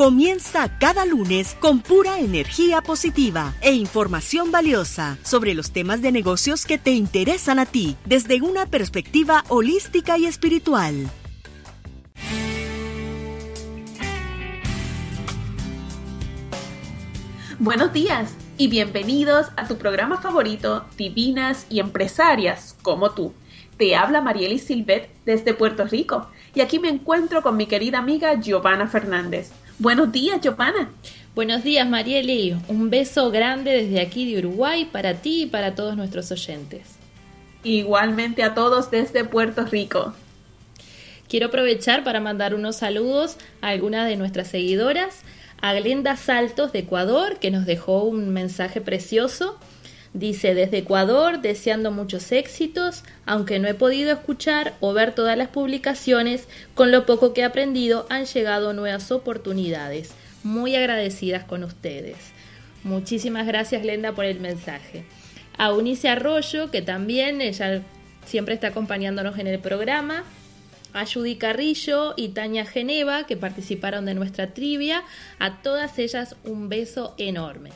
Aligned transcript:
Comienza 0.00 0.78
cada 0.78 1.04
lunes 1.04 1.54
con 1.60 1.80
pura 1.80 2.20
energía 2.20 2.80
positiva 2.80 3.52
e 3.60 3.72
información 3.72 4.50
valiosa 4.50 5.18
sobre 5.22 5.52
los 5.52 5.72
temas 5.72 6.00
de 6.00 6.10
negocios 6.10 6.64
que 6.64 6.78
te 6.78 6.92
interesan 6.92 7.58
a 7.58 7.66
ti 7.66 7.98
desde 8.06 8.40
una 8.40 8.64
perspectiva 8.64 9.44
holística 9.50 10.16
y 10.16 10.24
espiritual. 10.24 11.10
Buenos 17.58 17.92
días 17.92 18.34
y 18.56 18.68
bienvenidos 18.68 19.48
a 19.58 19.68
tu 19.68 19.76
programa 19.76 20.22
favorito, 20.22 20.86
Divinas 20.96 21.66
y 21.68 21.78
Empresarias 21.78 22.74
como 22.80 23.10
tú. 23.10 23.34
Te 23.76 23.96
habla 23.96 24.22
Marieli 24.22 24.58
Silvet 24.58 25.10
desde 25.26 25.52
Puerto 25.52 25.84
Rico 25.84 26.30
y 26.54 26.62
aquí 26.62 26.78
me 26.78 26.88
encuentro 26.88 27.42
con 27.42 27.58
mi 27.58 27.66
querida 27.66 27.98
amiga 27.98 28.40
Giovanna 28.40 28.86
Fernández. 28.86 29.52
Buenos 29.80 30.12
días, 30.12 30.42
Giovanna. 30.42 30.90
Buenos 31.34 31.64
días, 31.64 31.88
Marieli. 31.88 32.54
Un 32.68 32.90
beso 32.90 33.30
grande 33.30 33.72
desde 33.72 34.02
aquí 34.02 34.30
de 34.30 34.38
Uruguay 34.40 34.84
para 34.84 35.14
ti 35.22 35.44
y 35.44 35.46
para 35.46 35.74
todos 35.74 35.96
nuestros 35.96 36.30
oyentes. 36.30 36.82
Igualmente 37.64 38.42
a 38.42 38.52
todos 38.52 38.90
desde 38.90 39.24
Puerto 39.24 39.64
Rico. 39.64 40.12
Quiero 41.30 41.46
aprovechar 41.46 42.04
para 42.04 42.20
mandar 42.20 42.54
unos 42.54 42.76
saludos 42.76 43.38
a 43.62 43.68
algunas 43.68 44.06
de 44.06 44.16
nuestras 44.16 44.48
seguidoras, 44.48 45.22
a 45.62 45.72
Glenda 45.72 46.14
Saltos 46.18 46.72
de 46.72 46.80
Ecuador, 46.80 47.38
que 47.38 47.50
nos 47.50 47.64
dejó 47.64 48.04
un 48.04 48.28
mensaje 48.34 48.82
precioso. 48.82 49.58
Dice, 50.12 50.54
desde 50.54 50.78
Ecuador, 50.78 51.40
deseando 51.40 51.92
muchos 51.92 52.32
éxitos, 52.32 53.04
aunque 53.26 53.60
no 53.60 53.68
he 53.68 53.74
podido 53.74 54.12
escuchar 54.12 54.74
o 54.80 54.92
ver 54.92 55.14
todas 55.14 55.38
las 55.38 55.48
publicaciones, 55.48 56.48
con 56.74 56.90
lo 56.90 57.06
poco 57.06 57.32
que 57.32 57.42
he 57.42 57.44
aprendido 57.44 58.06
han 58.10 58.24
llegado 58.24 58.72
nuevas 58.72 59.12
oportunidades. 59.12 60.10
Muy 60.42 60.74
agradecidas 60.74 61.44
con 61.44 61.62
ustedes. 61.62 62.16
Muchísimas 62.82 63.46
gracias, 63.46 63.82
Glenda, 63.82 64.12
por 64.12 64.24
el 64.24 64.40
mensaje. 64.40 65.04
A 65.56 65.72
Unice 65.72 66.08
Arroyo, 66.08 66.72
que 66.72 66.82
también 66.82 67.40
ella 67.40 67.82
siempre 68.24 68.54
está 68.54 68.68
acompañándonos 68.68 69.38
en 69.38 69.46
el 69.46 69.60
programa. 69.60 70.24
A 70.92 71.06
Judy 71.06 71.36
Carrillo 71.36 72.14
y 72.16 72.30
Tania 72.30 72.66
Geneva, 72.66 73.26
que 73.26 73.36
participaron 73.36 74.06
de 74.06 74.14
nuestra 74.14 74.54
trivia. 74.54 75.04
A 75.38 75.62
todas 75.62 76.00
ellas 76.00 76.34
un 76.42 76.68
beso 76.68 77.14
enorme. 77.16 77.70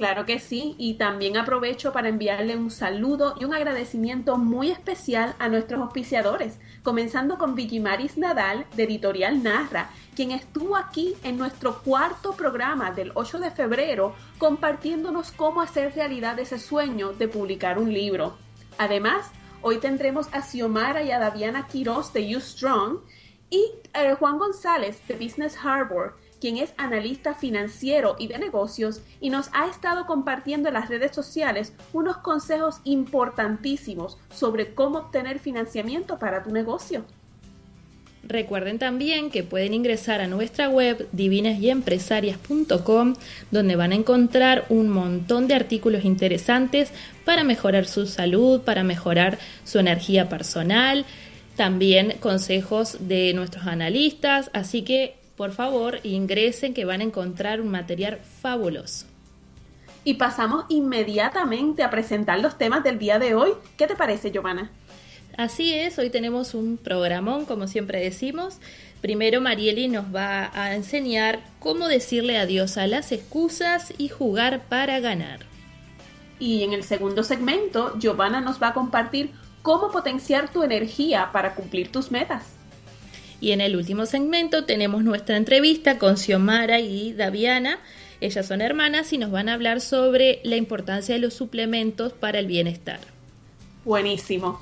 Claro 0.00 0.24
que 0.24 0.38
sí, 0.38 0.74
y 0.78 0.94
también 0.94 1.36
aprovecho 1.36 1.92
para 1.92 2.08
enviarle 2.08 2.56
un 2.56 2.70
saludo 2.70 3.34
y 3.38 3.44
un 3.44 3.52
agradecimiento 3.52 4.38
muy 4.38 4.70
especial 4.70 5.34
a 5.38 5.50
nuestros 5.50 5.78
auspiciadores, 5.82 6.58
comenzando 6.82 7.36
con 7.36 7.54
Vigimaris 7.54 8.16
Nadal 8.16 8.64
de 8.76 8.84
Editorial 8.84 9.42
Narra, 9.42 9.90
quien 10.16 10.30
estuvo 10.30 10.78
aquí 10.78 11.16
en 11.22 11.36
nuestro 11.36 11.82
cuarto 11.82 12.32
programa 12.32 12.92
del 12.92 13.12
8 13.14 13.40
de 13.40 13.50
febrero 13.50 14.14
compartiéndonos 14.38 15.32
cómo 15.32 15.60
hacer 15.60 15.94
realidad 15.94 16.38
ese 16.38 16.58
sueño 16.58 17.12
de 17.12 17.28
publicar 17.28 17.78
un 17.78 17.92
libro. 17.92 18.38
Además, 18.78 19.30
hoy 19.60 19.80
tendremos 19.80 20.32
a 20.32 20.40
Xiomara 20.40 21.02
y 21.02 21.10
a 21.10 21.18
Daviana 21.18 21.66
Quiroz 21.66 22.14
de 22.14 22.26
You 22.26 22.40
Strong 22.40 23.00
y 23.50 23.66
a 23.92 24.14
Juan 24.14 24.38
González 24.38 25.06
de 25.06 25.16
Business 25.16 25.58
Harbor 25.62 26.16
quien 26.40 26.56
es 26.56 26.72
analista 26.76 27.34
financiero 27.34 28.16
y 28.18 28.28
de 28.28 28.38
negocios 28.38 29.02
y 29.20 29.30
nos 29.30 29.50
ha 29.52 29.68
estado 29.68 30.06
compartiendo 30.06 30.68
en 30.68 30.74
las 30.74 30.88
redes 30.88 31.14
sociales 31.14 31.72
unos 31.92 32.18
consejos 32.18 32.80
importantísimos 32.84 34.18
sobre 34.32 34.74
cómo 34.74 34.98
obtener 34.98 35.38
financiamiento 35.38 36.18
para 36.18 36.42
tu 36.42 36.50
negocio. 36.50 37.04
Recuerden 38.22 38.78
también 38.78 39.30
que 39.30 39.42
pueden 39.42 39.74
ingresar 39.74 40.20
a 40.20 40.26
nuestra 40.26 40.68
web 40.68 41.08
divinasyempresarias.com 41.12 43.14
donde 43.50 43.76
van 43.76 43.92
a 43.92 43.96
encontrar 43.96 44.66
un 44.68 44.90
montón 44.90 45.48
de 45.48 45.54
artículos 45.54 46.04
interesantes 46.04 46.92
para 47.24 47.44
mejorar 47.44 47.86
su 47.86 48.06
salud, 48.06 48.60
para 48.60 48.84
mejorar 48.84 49.38
su 49.64 49.78
energía 49.78 50.28
personal, 50.28 51.06
también 51.56 52.16
consejos 52.20 52.98
de 53.00 53.32
nuestros 53.34 53.66
analistas, 53.66 54.50
así 54.52 54.82
que 54.82 55.19
por 55.40 55.52
favor 55.52 56.00
ingresen 56.02 56.74
que 56.74 56.84
van 56.84 57.00
a 57.00 57.04
encontrar 57.04 57.62
un 57.62 57.70
material 57.70 58.18
fabuloso. 58.42 59.06
Y 60.04 60.14
pasamos 60.14 60.66
inmediatamente 60.68 61.82
a 61.82 61.88
presentar 61.88 62.40
los 62.40 62.58
temas 62.58 62.84
del 62.84 62.98
día 62.98 63.18
de 63.18 63.34
hoy. 63.34 63.52
¿Qué 63.78 63.86
te 63.86 63.96
parece, 63.96 64.30
Giovanna? 64.32 64.70
Así 65.38 65.72
es, 65.72 65.98
hoy 65.98 66.10
tenemos 66.10 66.52
un 66.52 66.76
programón, 66.76 67.46
como 67.46 67.68
siempre 67.68 68.00
decimos. 68.00 68.58
Primero 69.00 69.40
Marieli 69.40 69.88
nos 69.88 70.14
va 70.14 70.50
a 70.52 70.74
enseñar 70.74 71.40
cómo 71.58 71.88
decirle 71.88 72.36
adiós 72.36 72.76
a 72.76 72.86
las 72.86 73.10
excusas 73.10 73.94
y 73.96 74.08
jugar 74.10 74.64
para 74.68 75.00
ganar. 75.00 75.40
Y 76.38 76.64
en 76.64 76.74
el 76.74 76.84
segundo 76.84 77.22
segmento, 77.22 77.98
Giovanna 77.98 78.42
nos 78.42 78.62
va 78.62 78.68
a 78.68 78.74
compartir 78.74 79.30
cómo 79.62 79.90
potenciar 79.90 80.52
tu 80.52 80.62
energía 80.62 81.30
para 81.32 81.54
cumplir 81.54 81.90
tus 81.90 82.10
metas. 82.10 82.59
Y 83.40 83.52
en 83.52 83.60
el 83.60 83.76
último 83.76 84.06
segmento 84.06 84.64
tenemos 84.64 85.02
nuestra 85.02 85.36
entrevista 85.36 85.98
con 85.98 86.16
Xiomara 86.16 86.80
y 86.80 87.12
Daviana. 87.12 87.78
Ellas 88.20 88.46
son 88.46 88.60
hermanas 88.60 89.12
y 89.12 89.18
nos 89.18 89.30
van 89.30 89.48
a 89.48 89.54
hablar 89.54 89.80
sobre 89.80 90.40
la 90.44 90.56
importancia 90.56 91.14
de 91.14 91.20
los 91.20 91.34
suplementos 91.34 92.12
para 92.12 92.38
el 92.38 92.46
bienestar. 92.46 93.00
Buenísimo. 93.84 94.60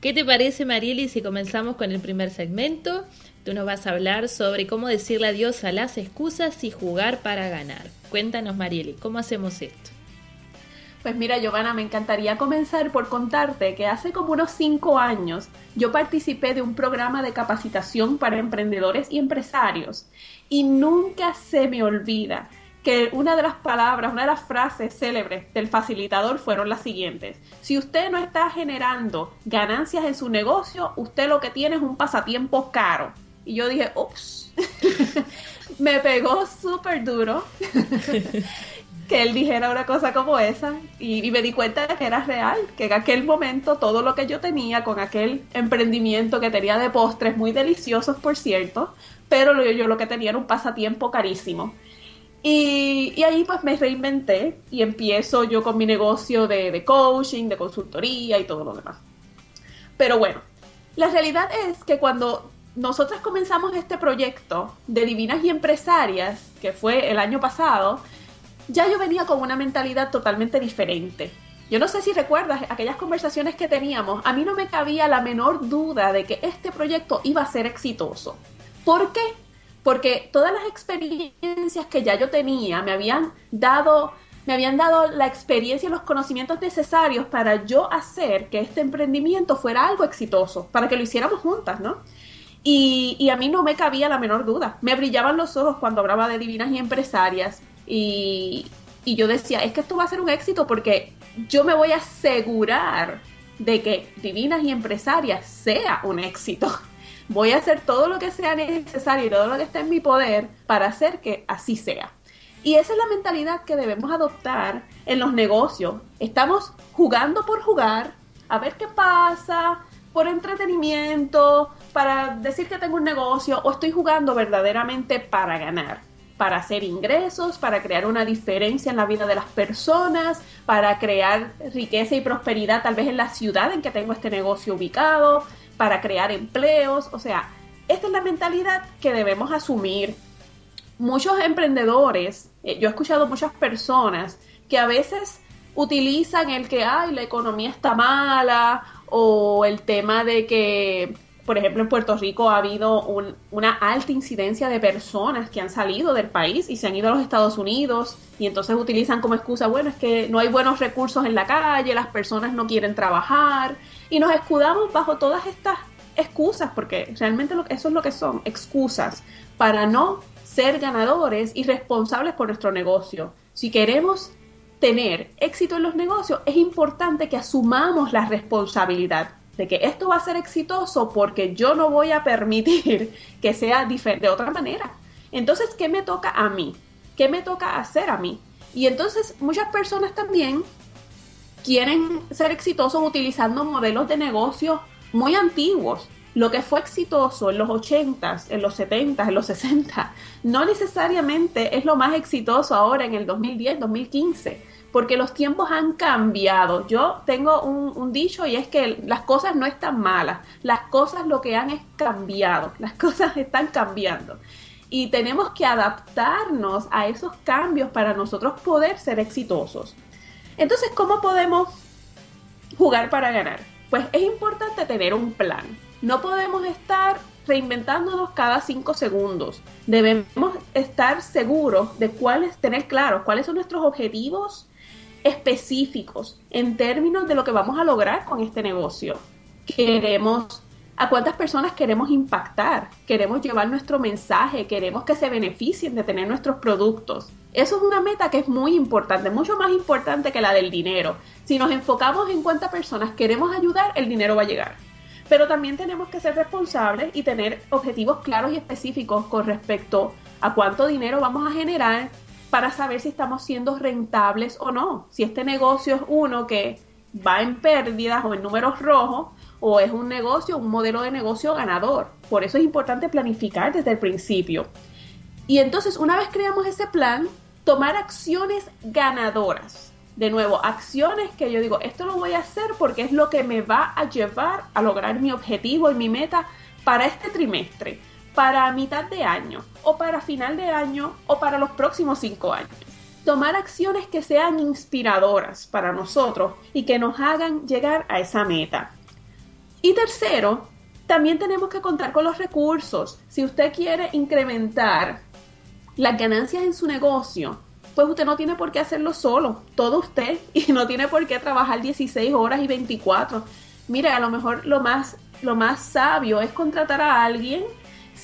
¿Qué 0.00 0.14
te 0.14 0.24
parece, 0.24 0.64
Marieli, 0.64 1.08
si 1.08 1.20
comenzamos 1.20 1.76
con 1.76 1.92
el 1.92 2.00
primer 2.00 2.30
segmento? 2.30 3.04
Tú 3.44 3.54
nos 3.54 3.66
vas 3.66 3.86
a 3.86 3.90
hablar 3.90 4.28
sobre 4.28 4.66
cómo 4.66 4.88
decirle 4.88 5.28
adiós 5.28 5.62
a 5.64 5.72
las 5.72 5.98
excusas 5.98 6.64
y 6.64 6.70
jugar 6.70 7.20
para 7.20 7.48
ganar. 7.48 7.86
Cuéntanos, 8.10 8.56
Marieli, 8.56 8.94
¿cómo 8.94 9.18
hacemos 9.18 9.60
esto? 9.62 9.95
Pues 11.06 11.14
mira, 11.14 11.38
Giovanna, 11.38 11.72
me 11.72 11.82
encantaría 11.82 12.36
comenzar 12.36 12.90
por 12.90 13.08
contarte 13.08 13.76
que 13.76 13.86
hace 13.86 14.10
como 14.10 14.32
unos 14.32 14.50
cinco 14.50 14.98
años 14.98 15.48
yo 15.76 15.92
participé 15.92 16.52
de 16.52 16.62
un 16.62 16.74
programa 16.74 17.22
de 17.22 17.32
capacitación 17.32 18.18
para 18.18 18.38
emprendedores 18.40 19.06
y 19.08 19.20
empresarios 19.20 20.06
y 20.48 20.64
nunca 20.64 21.32
se 21.34 21.68
me 21.68 21.84
olvida 21.84 22.48
que 22.82 23.10
una 23.12 23.36
de 23.36 23.42
las 23.42 23.54
palabras, 23.54 24.12
una 24.12 24.22
de 24.22 24.32
las 24.32 24.40
frases 24.40 24.98
célebres 24.98 25.54
del 25.54 25.68
facilitador 25.68 26.40
fueron 26.40 26.68
las 26.68 26.80
siguientes. 26.80 27.38
Si 27.60 27.78
usted 27.78 28.10
no 28.10 28.18
está 28.18 28.50
generando 28.50 29.32
ganancias 29.44 30.04
en 30.06 30.16
su 30.16 30.28
negocio, 30.28 30.92
usted 30.96 31.28
lo 31.28 31.38
que 31.38 31.50
tiene 31.50 31.76
es 31.76 31.82
un 31.82 31.96
pasatiempo 31.96 32.72
caro. 32.72 33.12
Y 33.44 33.54
yo 33.54 33.68
dije, 33.68 33.92
ups, 33.94 34.52
me 35.78 36.00
pegó 36.00 36.46
súper 36.46 37.04
duro. 37.04 37.44
que 39.08 39.22
él 39.22 39.34
dijera 39.34 39.70
una 39.70 39.86
cosa 39.86 40.12
como 40.12 40.38
esa 40.38 40.74
y, 40.98 41.30
me 41.30 41.42
di 41.42 41.52
cuenta 41.52 41.86
de 41.86 41.96
que 41.96 42.06
era 42.06 42.24
real, 42.24 42.58
que 42.76 42.86
en 42.86 42.92
aquel 42.92 43.24
momento 43.24 43.76
todo 43.76 44.02
lo 44.02 44.14
que 44.14 44.26
yo 44.26 44.40
tenía 44.40 44.84
con 44.84 44.98
aquel 44.98 45.44
emprendimiento 45.54 46.40
que 46.40 46.50
tenía 46.50 46.78
de 46.78 46.90
postres 46.90 47.36
muy 47.36 47.52
deliciosos, 47.52 48.16
por 48.16 48.36
cierto, 48.36 48.94
pero 49.28 49.62
yo, 49.70 49.86
lo 49.86 49.96
que 49.96 50.06
tenía 50.06 50.30
era 50.30 50.38
un 50.38 50.46
pasatiempo 50.46 51.10
carísimo. 51.10 51.74
Y, 52.42 53.12
y, 53.16 53.22
ahí 53.24 53.44
pues 53.44 53.64
me 53.64 53.76
reinventé 53.76 54.60
y 54.70 54.82
empiezo 54.82 55.44
yo 55.44 55.62
con 55.62 55.76
mi 55.76 55.86
negocio 55.86 56.46
de, 56.46 56.70
de 56.70 56.84
coaching, 56.84 57.48
de 57.48 57.56
consultoría 57.56 58.38
y 58.38 58.44
todo 58.44 58.64
lo 58.64 58.74
demás. 58.74 58.98
Pero 59.96 60.18
bueno, 60.18 60.40
la 60.94 61.08
realidad 61.08 61.48
es 61.68 61.82
que 61.84 61.98
cuando 61.98 62.50
nosotros 62.76 63.20
comenzamos 63.20 63.74
este 63.74 63.98
proyecto 63.98 64.74
de 64.86 65.06
Divinas 65.06 65.42
y 65.42 65.48
Empresarias, 65.48 66.40
que 66.60 66.72
fue 66.72 67.10
el 67.10 67.18
año 67.18 67.40
pasado, 67.40 68.00
ya 68.68 68.88
yo 68.90 68.98
venía 68.98 69.26
con 69.26 69.40
una 69.40 69.56
mentalidad 69.56 70.10
totalmente 70.10 70.60
diferente. 70.60 71.30
yo 71.70 71.78
no 71.78 71.88
sé 71.88 72.00
si 72.00 72.12
recuerdas 72.12 72.62
aquellas 72.68 72.96
conversaciones 72.96 73.56
que 73.56 73.68
teníamos, 73.68 74.24
a 74.24 74.32
mí 74.32 74.44
no 74.44 74.54
me 74.54 74.68
cabía 74.68 75.08
la 75.08 75.20
menor 75.20 75.68
duda 75.68 76.12
de 76.12 76.24
que 76.24 76.38
este 76.42 76.70
proyecto 76.70 77.20
iba 77.24 77.42
a 77.42 77.50
ser 77.50 77.66
exitoso. 77.66 78.36
¿Por 78.84 79.12
qué? 79.12 79.34
Porque 79.82 80.30
todas 80.32 80.52
las 80.52 80.66
experiencias 80.66 81.86
que 81.86 82.02
ya 82.02 82.16
yo 82.16 82.30
tenía 82.30 82.82
me 82.82 82.92
habían 82.92 83.32
dado 83.50 84.12
me 84.46 84.54
habían 84.54 84.76
dado 84.76 85.10
la 85.10 85.26
experiencia 85.26 85.88
y 85.88 85.90
los 85.90 86.02
conocimientos 86.02 86.60
necesarios 86.60 87.26
para 87.26 87.64
yo 87.64 87.92
hacer 87.92 88.48
que 88.48 88.60
este 88.60 88.80
emprendimiento 88.80 89.56
fuera 89.56 89.86
algo 89.86 90.04
exitoso, 90.04 90.68
para 90.70 90.88
que 90.88 90.96
lo 90.96 91.02
hiciéramos 91.02 91.40
juntas, 91.40 91.80
¿no? 91.80 91.98
Y, 92.62 93.16
y, 93.18 93.30
a 93.30 93.36
mí 93.36 93.48
no 93.48 93.62
me 93.62 93.76
cabía 93.76 94.08
la 94.08 94.18
menor 94.18 94.44
duda. 94.44 94.78
Me 94.82 94.96
brillaban 94.96 95.36
los 95.36 95.56
ojos 95.56 95.76
cuando 95.78 96.00
hablaba 96.00 96.28
de 96.28 96.38
divinas 96.38 96.70
y 96.72 96.78
empresarias. 96.78 97.60
Y, 97.86 98.66
yo 99.04 99.28
decía, 99.28 99.62
es 99.62 99.72
que 99.72 99.80
esto 99.80 99.96
va 99.96 100.04
a 100.04 100.08
ser 100.08 100.20
un 100.20 100.28
éxito 100.28 100.66
porque 100.66 101.12
yo 101.48 101.62
me 101.62 101.74
voy 101.74 101.92
a 101.92 101.96
asegurar 101.96 103.20
de 103.58 103.80
que 103.80 104.12
Divinas 104.16 104.62
y 104.64 104.70
Empresarias 104.70 105.46
sea 105.46 106.00
un 106.02 106.18
éxito. 106.18 106.68
Voy 107.28 107.50
a 107.50 107.56
hacer 107.56 107.80
todo 107.80 108.08
lo 108.08 108.20
que 108.20 108.30
sea 108.30 108.54
necesario 108.54 109.26
y 109.26 109.30
todo 109.30 109.48
lo 109.48 109.56
que 109.56 109.64
esté 109.64 109.80
en 109.80 109.88
mi 109.88 109.98
poder 109.98 110.48
para 110.66 110.86
hacer 110.86 111.20
que 111.20 111.44
así 111.48 111.74
sea. 111.74 112.12
Y 112.62 112.74
esa 112.74 112.92
es 112.92 112.98
la 112.98 113.06
mentalidad 113.06 113.62
que 113.64 113.74
debemos 113.74 114.12
adoptar 114.12 114.84
en 115.06 115.18
los 115.18 115.32
negocios. 115.32 115.96
Estamos 116.20 116.72
jugando 116.92 117.44
por 117.44 117.62
jugar, 117.62 118.14
a 118.48 118.58
ver 118.58 118.76
qué 118.76 118.86
pasa, 118.86 119.80
por 120.12 120.28
entretenimiento, 120.28 121.70
para 121.92 122.36
decir 122.36 122.68
que 122.68 122.78
tengo 122.78 122.96
un 122.96 123.04
negocio, 123.04 123.60
o 123.64 123.72
estoy 123.72 123.90
jugando 123.90 124.34
verdaderamente 124.34 125.18
para 125.18 125.58
ganar 125.58 126.00
para 126.36 126.56
hacer 126.56 126.84
ingresos, 126.84 127.58
para 127.58 127.82
crear 127.82 128.06
una 128.06 128.24
diferencia 128.24 128.90
en 128.90 128.96
la 128.96 129.06
vida 129.06 129.26
de 129.26 129.34
las 129.34 129.46
personas, 129.46 130.40
para 130.66 130.98
crear 130.98 131.52
riqueza 131.72 132.14
y 132.14 132.20
prosperidad 132.20 132.82
tal 132.82 132.94
vez 132.94 133.08
en 133.08 133.16
la 133.16 133.30
ciudad 133.30 133.72
en 133.72 133.82
que 133.82 133.90
tengo 133.90 134.12
este 134.12 134.30
negocio 134.30 134.74
ubicado, 134.74 135.44
para 135.76 136.00
crear 136.00 136.30
empleos. 136.32 137.08
O 137.12 137.18
sea, 137.18 137.48
esta 137.88 138.06
es 138.06 138.12
la 138.12 138.20
mentalidad 138.20 138.82
que 139.00 139.12
debemos 139.12 139.52
asumir. 139.52 140.14
Muchos 140.98 141.38
emprendedores, 141.40 142.50
eh, 142.62 142.78
yo 142.78 142.88
he 142.88 142.90
escuchado 142.90 143.26
muchas 143.26 143.52
personas 143.52 144.38
que 144.68 144.78
a 144.78 144.86
veces 144.86 145.40
utilizan 145.74 146.50
el 146.50 146.68
que, 146.68 146.84
ay, 146.84 147.14
la 147.14 147.22
economía 147.22 147.70
está 147.70 147.94
mala 147.94 148.82
o 149.06 149.64
el 149.64 149.82
tema 149.82 150.24
de 150.24 150.46
que 150.46 151.16
por 151.46 151.56
ejemplo, 151.56 151.80
en 151.80 151.88
Puerto 151.88 152.16
Rico 152.16 152.50
ha 152.50 152.56
habido 152.56 153.06
una 153.52 153.72
alta 153.74 154.10
incidencia 154.10 154.68
de 154.68 154.80
personas 154.80 155.48
que 155.48 155.60
han 155.60 155.70
salido 155.70 156.12
del 156.12 156.28
país 156.28 156.68
y 156.68 156.76
se 156.76 156.88
han 156.88 156.96
ido 156.96 157.08
a 157.08 157.12
los 157.12 157.22
Estados 157.22 157.56
Unidos 157.56 158.18
y 158.40 158.46
entonces 158.46 158.74
utilizan 158.74 159.20
como 159.20 159.36
excusa, 159.36 159.68
bueno, 159.68 159.90
es 159.90 159.94
que 159.94 160.28
no 160.28 160.40
hay 160.40 160.48
buenos 160.48 160.80
recursos 160.80 161.24
en 161.24 161.36
la 161.36 161.46
calle, 161.46 161.94
las 161.94 162.08
personas 162.08 162.52
no 162.52 162.66
quieren 162.66 162.96
trabajar 162.96 163.76
y 164.10 164.18
nos 164.18 164.34
escudamos 164.34 164.92
bajo 164.92 165.18
todas 165.18 165.46
estas 165.46 165.78
excusas, 166.16 166.72
porque 166.74 167.14
realmente 167.18 167.54
eso 167.68 167.88
es 167.88 167.94
lo 167.94 168.02
que 168.02 168.10
son, 168.10 168.42
excusas, 168.44 169.22
para 169.56 169.86
no 169.86 170.20
ser 170.42 170.80
ganadores 170.80 171.52
y 171.54 171.62
responsables 171.62 172.34
por 172.34 172.48
nuestro 172.48 172.72
negocio. 172.72 173.32
Si 173.52 173.70
queremos 173.70 174.32
tener 174.80 175.30
éxito 175.36 175.76
en 175.76 175.84
los 175.84 175.94
negocios, 175.94 176.40
es 176.44 176.56
importante 176.56 177.28
que 177.28 177.36
asumamos 177.36 178.12
la 178.12 178.26
responsabilidad 178.26 179.35
de 179.56 179.68
que 179.68 179.80
esto 179.82 180.08
va 180.08 180.16
a 180.16 180.24
ser 180.24 180.36
exitoso 180.36 181.08
porque 181.08 181.54
yo 181.54 181.74
no 181.74 181.90
voy 181.90 182.12
a 182.12 182.24
permitir 182.24 183.14
que 183.42 183.54
sea 183.54 183.86
de 183.86 184.28
otra 184.28 184.50
manera. 184.50 184.92
Entonces, 185.32 185.74
¿qué 185.76 185.88
me 185.88 186.02
toca 186.02 186.30
a 186.30 186.48
mí? 186.48 186.76
¿Qué 187.16 187.28
me 187.28 187.42
toca 187.42 187.76
hacer 187.76 188.10
a 188.10 188.18
mí? 188.18 188.40
Y 188.74 188.86
entonces 188.86 189.34
muchas 189.40 189.70
personas 189.70 190.14
también 190.14 190.62
quieren 191.64 192.20
ser 192.30 192.50
exitosos 192.50 193.02
utilizando 193.02 193.64
modelos 193.64 194.06
de 194.08 194.16
negocio 194.16 194.80
muy 195.12 195.34
antiguos. 195.34 196.08
Lo 196.34 196.50
que 196.50 196.60
fue 196.60 196.80
exitoso 196.80 197.50
en 197.50 197.56
los 197.56 197.68
80s, 197.68 198.50
en 198.50 198.60
los 198.60 198.74
70 198.74 199.22
en 199.22 199.34
los 199.34 199.46
60, 199.46 200.12
no 200.42 200.66
necesariamente 200.66 201.78
es 201.78 201.86
lo 201.86 201.96
más 201.96 202.14
exitoso 202.14 202.74
ahora 202.74 203.06
en 203.06 203.14
el 203.14 203.24
2010, 203.24 203.80
2015 203.80 204.75
porque 204.92 205.16
los 205.16 205.34
tiempos 205.34 205.70
han 205.70 205.92
cambiado. 205.92 206.86
Yo 206.86 207.22
tengo 207.26 207.62
un, 207.62 208.12
dicho 208.12 208.46
y 208.46 208.56
es 208.56 208.68
que 208.68 209.02
las 209.04 209.22
cosas 209.22 209.54
no 209.54 209.66
están 209.66 210.00
malas, 210.00 210.38
las 210.62 210.80
cosas 210.88 211.26
lo 211.26 211.40
que 211.40 211.56
han 211.56 211.70
es 211.70 211.82
cambiado, 211.96 212.72
las 212.78 212.92
cosas 212.98 213.36
están 213.36 213.68
cambiando. 213.68 214.38
Y 214.88 215.08
tenemos 215.08 215.50
que 215.50 215.66
adaptarnos 215.66 216.86
a 216.90 217.08
esos 217.08 217.32
cambios 217.44 217.90
para 217.90 218.14
nosotros 218.14 218.60
poder 218.60 218.98
ser 218.98 219.18
exitosos. 219.18 219.96
Entonces, 220.56 220.90
¿cómo 220.94 221.20
podemos 221.20 221.68
jugar 222.78 223.10
para 223.10 223.32
ganar? 223.32 223.60
Pues 223.90 224.06
es 224.12 224.22
importante 224.22 224.86
tener 224.86 225.12
un 225.12 225.32
plan. 225.32 225.66
No 226.02 226.22
podemos 226.22 226.64
estar 226.64 227.18
reinventándonos 227.46 228.30
cada 228.30 228.60
cinco 228.60 228.94
segundos. 228.94 229.60
Debemos 229.86 230.56
estar 230.74 231.22
seguros 231.22 231.98
de 231.98 232.10
cuáles, 232.10 232.56
tener 232.58 232.86
claros 232.88 233.22
cuáles 233.22 233.46
son 233.46 233.56
nuestros 233.56 233.84
objetivos 233.84 234.66
específicos 235.26 236.40
en 236.50 236.76
términos 236.76 237.26
de 237.26 237.34
lo 237.34 237.44
que 237.44 237.50
vamos 237.50 237.78
a 237.78 237.84
lograr 237.84 238.24
con 238.24 238.40
este 238.40 238.62
negocio. 238.62 239.18
Queremos 239.66 240.62
a 240.96 241.10
cuántas 241.10 241.36
personas 241.36 241.72
queremos 241.72 242.10
impactar, 242.10 242.88
queremos 243.06 243.42
llevar 243.42 243.68
nuestro 243.68 243.98
mensaje, 243.98 244.66
queremos 244.66 245.04
que 245.04 245.14
se 245.14 245.28
beneficien 245.28 245.94
de 245.94 246.04
tener 246.04 246.26
nuestros 246.26 246.56
productos. 246.56 247.28
Eso 247.52 247.76
es 247.76 247.82
una 247.82 248.00
meta 248.00 248.30
que 248.30 248.38
es 248.38 248.48
muy 248.48 248.74
importante, 248.74 249.30
mucho 249.30 249.56
más 249.56 249.70
importante 249.72 250.32
que 250.32 250.40
la 250.40 250.54
del 250.54 250.70
dinero. 250.70 251.16
Si 251.44 251.58
nos 251.58 251.70
enfocamos 251.70 252.30
en 252.30 252.42
cuántas 252.42 252.70
personas 252.70 253.10
queremos 253.10 253.54
ayudar, 253.54 253.92
el 253.94 254.08
dinero 254.08 254.36
va 254.36 254.42
a 254.42 254.46
llegar. 254.46 254.76
Pero 255.28 255.48
también 255.48 255.76
tenemos 255.76 256.08
que 256.08 256.20
ser 256.20 256.36
responsables 256.36 257.14
y 257.14 257.24
tener 257.24 257.62
objetivos 257.70 258.18
claros 258.18 258.52
y 258.52 258.56
específicos 258.56 259.26
con 259.26 259.44
respecto 259.44 260.14
a 260.40 260.54
cuánto 260.54 260.86
dinero 260.86 261.20
vamos 261.20 261.46
a 261.46 261.52
generar, 261.52 262.10
para 262.50 262.70
saber 262.70 263.00
si 263.00 263.08
estamos 263.08 263.44
siendo 263.44 263.78
rentables 263.78 264.56
o 264.60 264.70
no. 264.70 265.06
Si 265.10 265.22
este 265.22 265.44
negocio 265.44 265.96
es 265.96 266.02
uno 266.08 266.46
que 266.46 266.80
va 267.26 267.40
en 267.40 267.56
pérdidas 267.56 268.24
o 268.24 268.34
en 268.34 268.42
números 268.42 268.78
rojos 268.80 269.28
o 269.60 269.80
es 269.80 269.90
un 269.90 270.08
negocio, 270.08 270.58
un 270.58 270.68
modelo 270.68 271.02
de 271.02 271.10
negocio 271.10 271.54
ganador. 271.54 272.08
Por 272.28 272.44
eso 272.44 272.58
es 272.58 272.64
importante 272.64 273.08
planificar 273.08 273.72
desde 273.72 273.92
el 273.92 273.98
principio. 273.98 274.66
Y 275.46 275.58
entonces, 275.58 275.96
una 275.96 276.16
vez 276.16 276.28
creamos 276.30 276.66
ese 276.66 276.86
plan, 276.86 277.28
tomar 277.64 277.96
acciones 277.96 278.68
ganadoras. 278.82 279.92
De 280.16 280.30
nuevo, 280.30 280.64
acciones 280.64 281.30
que 281.36 281.52
yo 281.52 281.60
digo, 281.60 281.78
esto 281.80 282.06
lo 282.06 282.14
voy 282.14 282.32
a 282.32 282.38
hacer 282.38 282.70
porque 282.78 283.02
es 283.02 283.12
lo 283.12 283.28
que 283.28 283.44
me 283.44 283.60
va 283.60 283.92
a 283.94 284.08
llevar 284.08 284.64
a 284.72 284.80
lograr 284.80 285.20
mi 285.20 285.30
objetivo 285.30 285.90
y 285.90 285.94
mi 285.94 286.08
meta 286.08 286.48
para 286.84 287.06
este 287.06 287.28
trimestre 287.30 288.00
para 288.36 288.70
mitad 288.70 289.04
de 289.04 289.24
año 289.24 289.64
o 289.82 289.96
para 289.96 290.20
final 290.20 290.58
de 290.58 290.68
año 290.68 291.14
o 291.26 291.40
para 291.40 291.58
los 291.58 291.70
próximos 291.70 292.18
cinco 292.18 292.52
años. 292.52 292.70
Tomar 293.24 293.56
acciones 293.56 294.06
que 294.06 294.22
sean 294.22 294.60
inspiradoras 294.60 295.66
para 295.66 295.90
nosotros 295.92 296.52
y 296.74 296.84
que 296.84 296.98
nos 296.98 297.18
hagan 297.18 297.66
llegar 297.66 298.04
a 298.10 298.20
esa 298.20 298.44
meta. 298.44 298.90
Y 299.80 299.94
tercero, 299.94 300.68
también 301.06 301.38
tenemos 301.38 301.70
que 301.70 301.80
contar 301.80 302.12
con 302.12 302.24
los 302.24 302.36
recursos. 302.36 303.18
Si 303.26 303.42
usted 303.42 303.72
quiere 303.72 304.10
incrementar 304.12 305.22
las 305.96 306.18
ganancias 306.18 306.62
en 306.62 306.74
su 306.74 306.86
negocio, 306.86 307.58
pues 307.94 308.06
usted 308.06 308.26
no 308.26 308.36
tiene 308.36 308.54
por 308.54 308.70
qué 308.70 308.80
hacerlo 308.80 309.14
solo, 309.14 309.62
todo 309.74 310.00
usted, 310.00 310.38
y 310.52 310.72
no 310.72 310.86
tiene 310.86 311.08
por 311.08 311.26
qué 311.26 311.38
trabajar 311.38 311.80
16 311.80 312.34
horas 312.34 312.60
y 312.60 312.66
24. 312.66 313.42
Mire, 313.88 314.10
a 314.10 314.20
lo 314.20 314.28
mejor 314.28 314.66
lo 314.66 314.80
más, 314.80 315.16
lo 315.40 315.56
más 315.56 315.80
sabio 315.80 316.42
es 316.42 316.50
contratar 316.50 317.00
a 317.00 317.24
alguien 317.24 317.64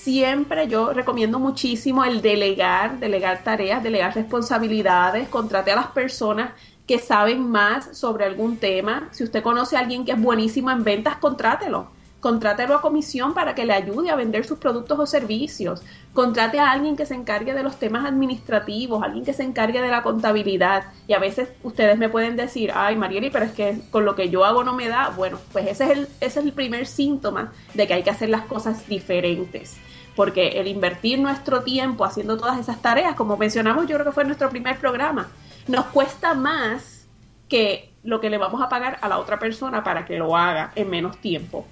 siempre 0.02 0.66
yo 0.66 0.92
recomiendo 0.92 1.38
muchísimo 1.38 2.04
el 2.04 2.23
delegar, 2.23 2.99
delegar 2.99 3.44
tareas, 3.44 3.82
delegar 3.85 4.14
responsabilidades, 4.14 5.28
contrate 5.28 5.71
a 5.71 5.76
las 5.76 5.87
personas 5.88 6.50
que 6.88 6.99
saben 6.99 7.49
más 7.49 7.97
sobre 7.97 8.25
algún 8.25 8.56
tema. 8.56 9.09
Si 9.12 9.23
usted 9.23 9.42
conoce 9.44 9.76
a 9.76 9.80
alguien 9.80 10.04
que 10.04 10.12
es 10.12 10.21
buenísimo 10.21 10.73
en 10.73 10.82
ventas, 10.82 11.16
contrátelo. 11.16 11.87
Contrátelo 12.22 12.76
a 12.76 12.80
comisión 12.80 13.34
para 13.34 13.56
que 13.56 13.66
le 13.66 13.72
ayude 13.72 14.10
a 14.10 14.14
vender 14.14 14.44
sus 14.44 14.56
productos 14.58 14.96
o 14.96 15.06
servicios. 15.06 15.82
Contrate 16.12 16.60
a 16.60 16.70
alguien 16.70 16.94
que 16.94 17.04
se 17.04 17.16
encargue 17.16 17.52
de 17.52 17.64
los 17.64 17.80
temas 17.80 18.06
administrativos, 18.06 19.02
alguien 19.02 19.24
que 19.24 19.32
se 19.32 19.42
encargue 19.42 19.82
de 19.82 19.88
la 19.88 20.04
contabilidad. 20.04 20.84
Y 21.08 21.14
a 21.14 21.18
veces 21.18 21.48
ustedes 21.64 21.98
me 21.98 22.08
pueden 22.08 22.36
decir, 22.36 22.70
ay 22.72 22.94
Marieli, 22.94 23.30
pero 23.30 23.44
es 23.44 23.50
que 23.50 23.80
con 23.90 24.04
lo 24.04 24.14
que 24.14 24.30
yo 24.30 24.44
hago 24.44 24.62
no 24.62 24.72
me 24.72 24.86
da. 24.86 25.08
Bueno, 25.16 25.40
pues 25.52 25.66
ese 25.66 25.82
es 25.82 25.90
el, 25.90 26.02
ese 26.20 26.38
es 26.38 26.46
el 26.46 26.52
primer 26.52 26.86
síntoma 26.86 27.52
de 27.74 27.88
que 27.88 27.94
hay 27.94 28.04
que 28.04 28.10
hacer 28.10 28.28
las 28.28 28.42
cosas 28.42 28.86
diferentes 28.86 29.76
porque 30.14 30.60
el 30.60 30.68
invertir 30.68 31.18
nuestro 31.18 31.62
tiempo 31.62 32.04
haciendo 32.04 32.36
todas 32.36 32.58
esas 32.58 32.80
tareas, 32.82 33.16
como 33.16 33.36
mencionamos, 33.36 33.88
yo 33.88 33.96
creo 33.96 34.04
que 34.04 34.12
fue 34.12 34.24
nuestro 34.24 34.50
primer 34.50 34.78
programa, 34.78 35.28
nos 35.66 35.86
cuesta 35.86 36.34
más 36.34 37.08
que 37.48 37.90
lo 38.04 38.20
que 38.20 38.30
le 38.30 38.38
vamos 38.38 38.62
a 38.62 38.68
pagar 38.68 38.98
a 39.00 39.08
la 39.08 39.18
otra 39.18 39.38
persona 39.38 39.82
para 39.82 40.04
que 40.04 40.18
lo 40.18 40.36
haga 40.36 40.70
en 40.76 40.90
menos 40.90 41.18
tiempo. 41.18 41.66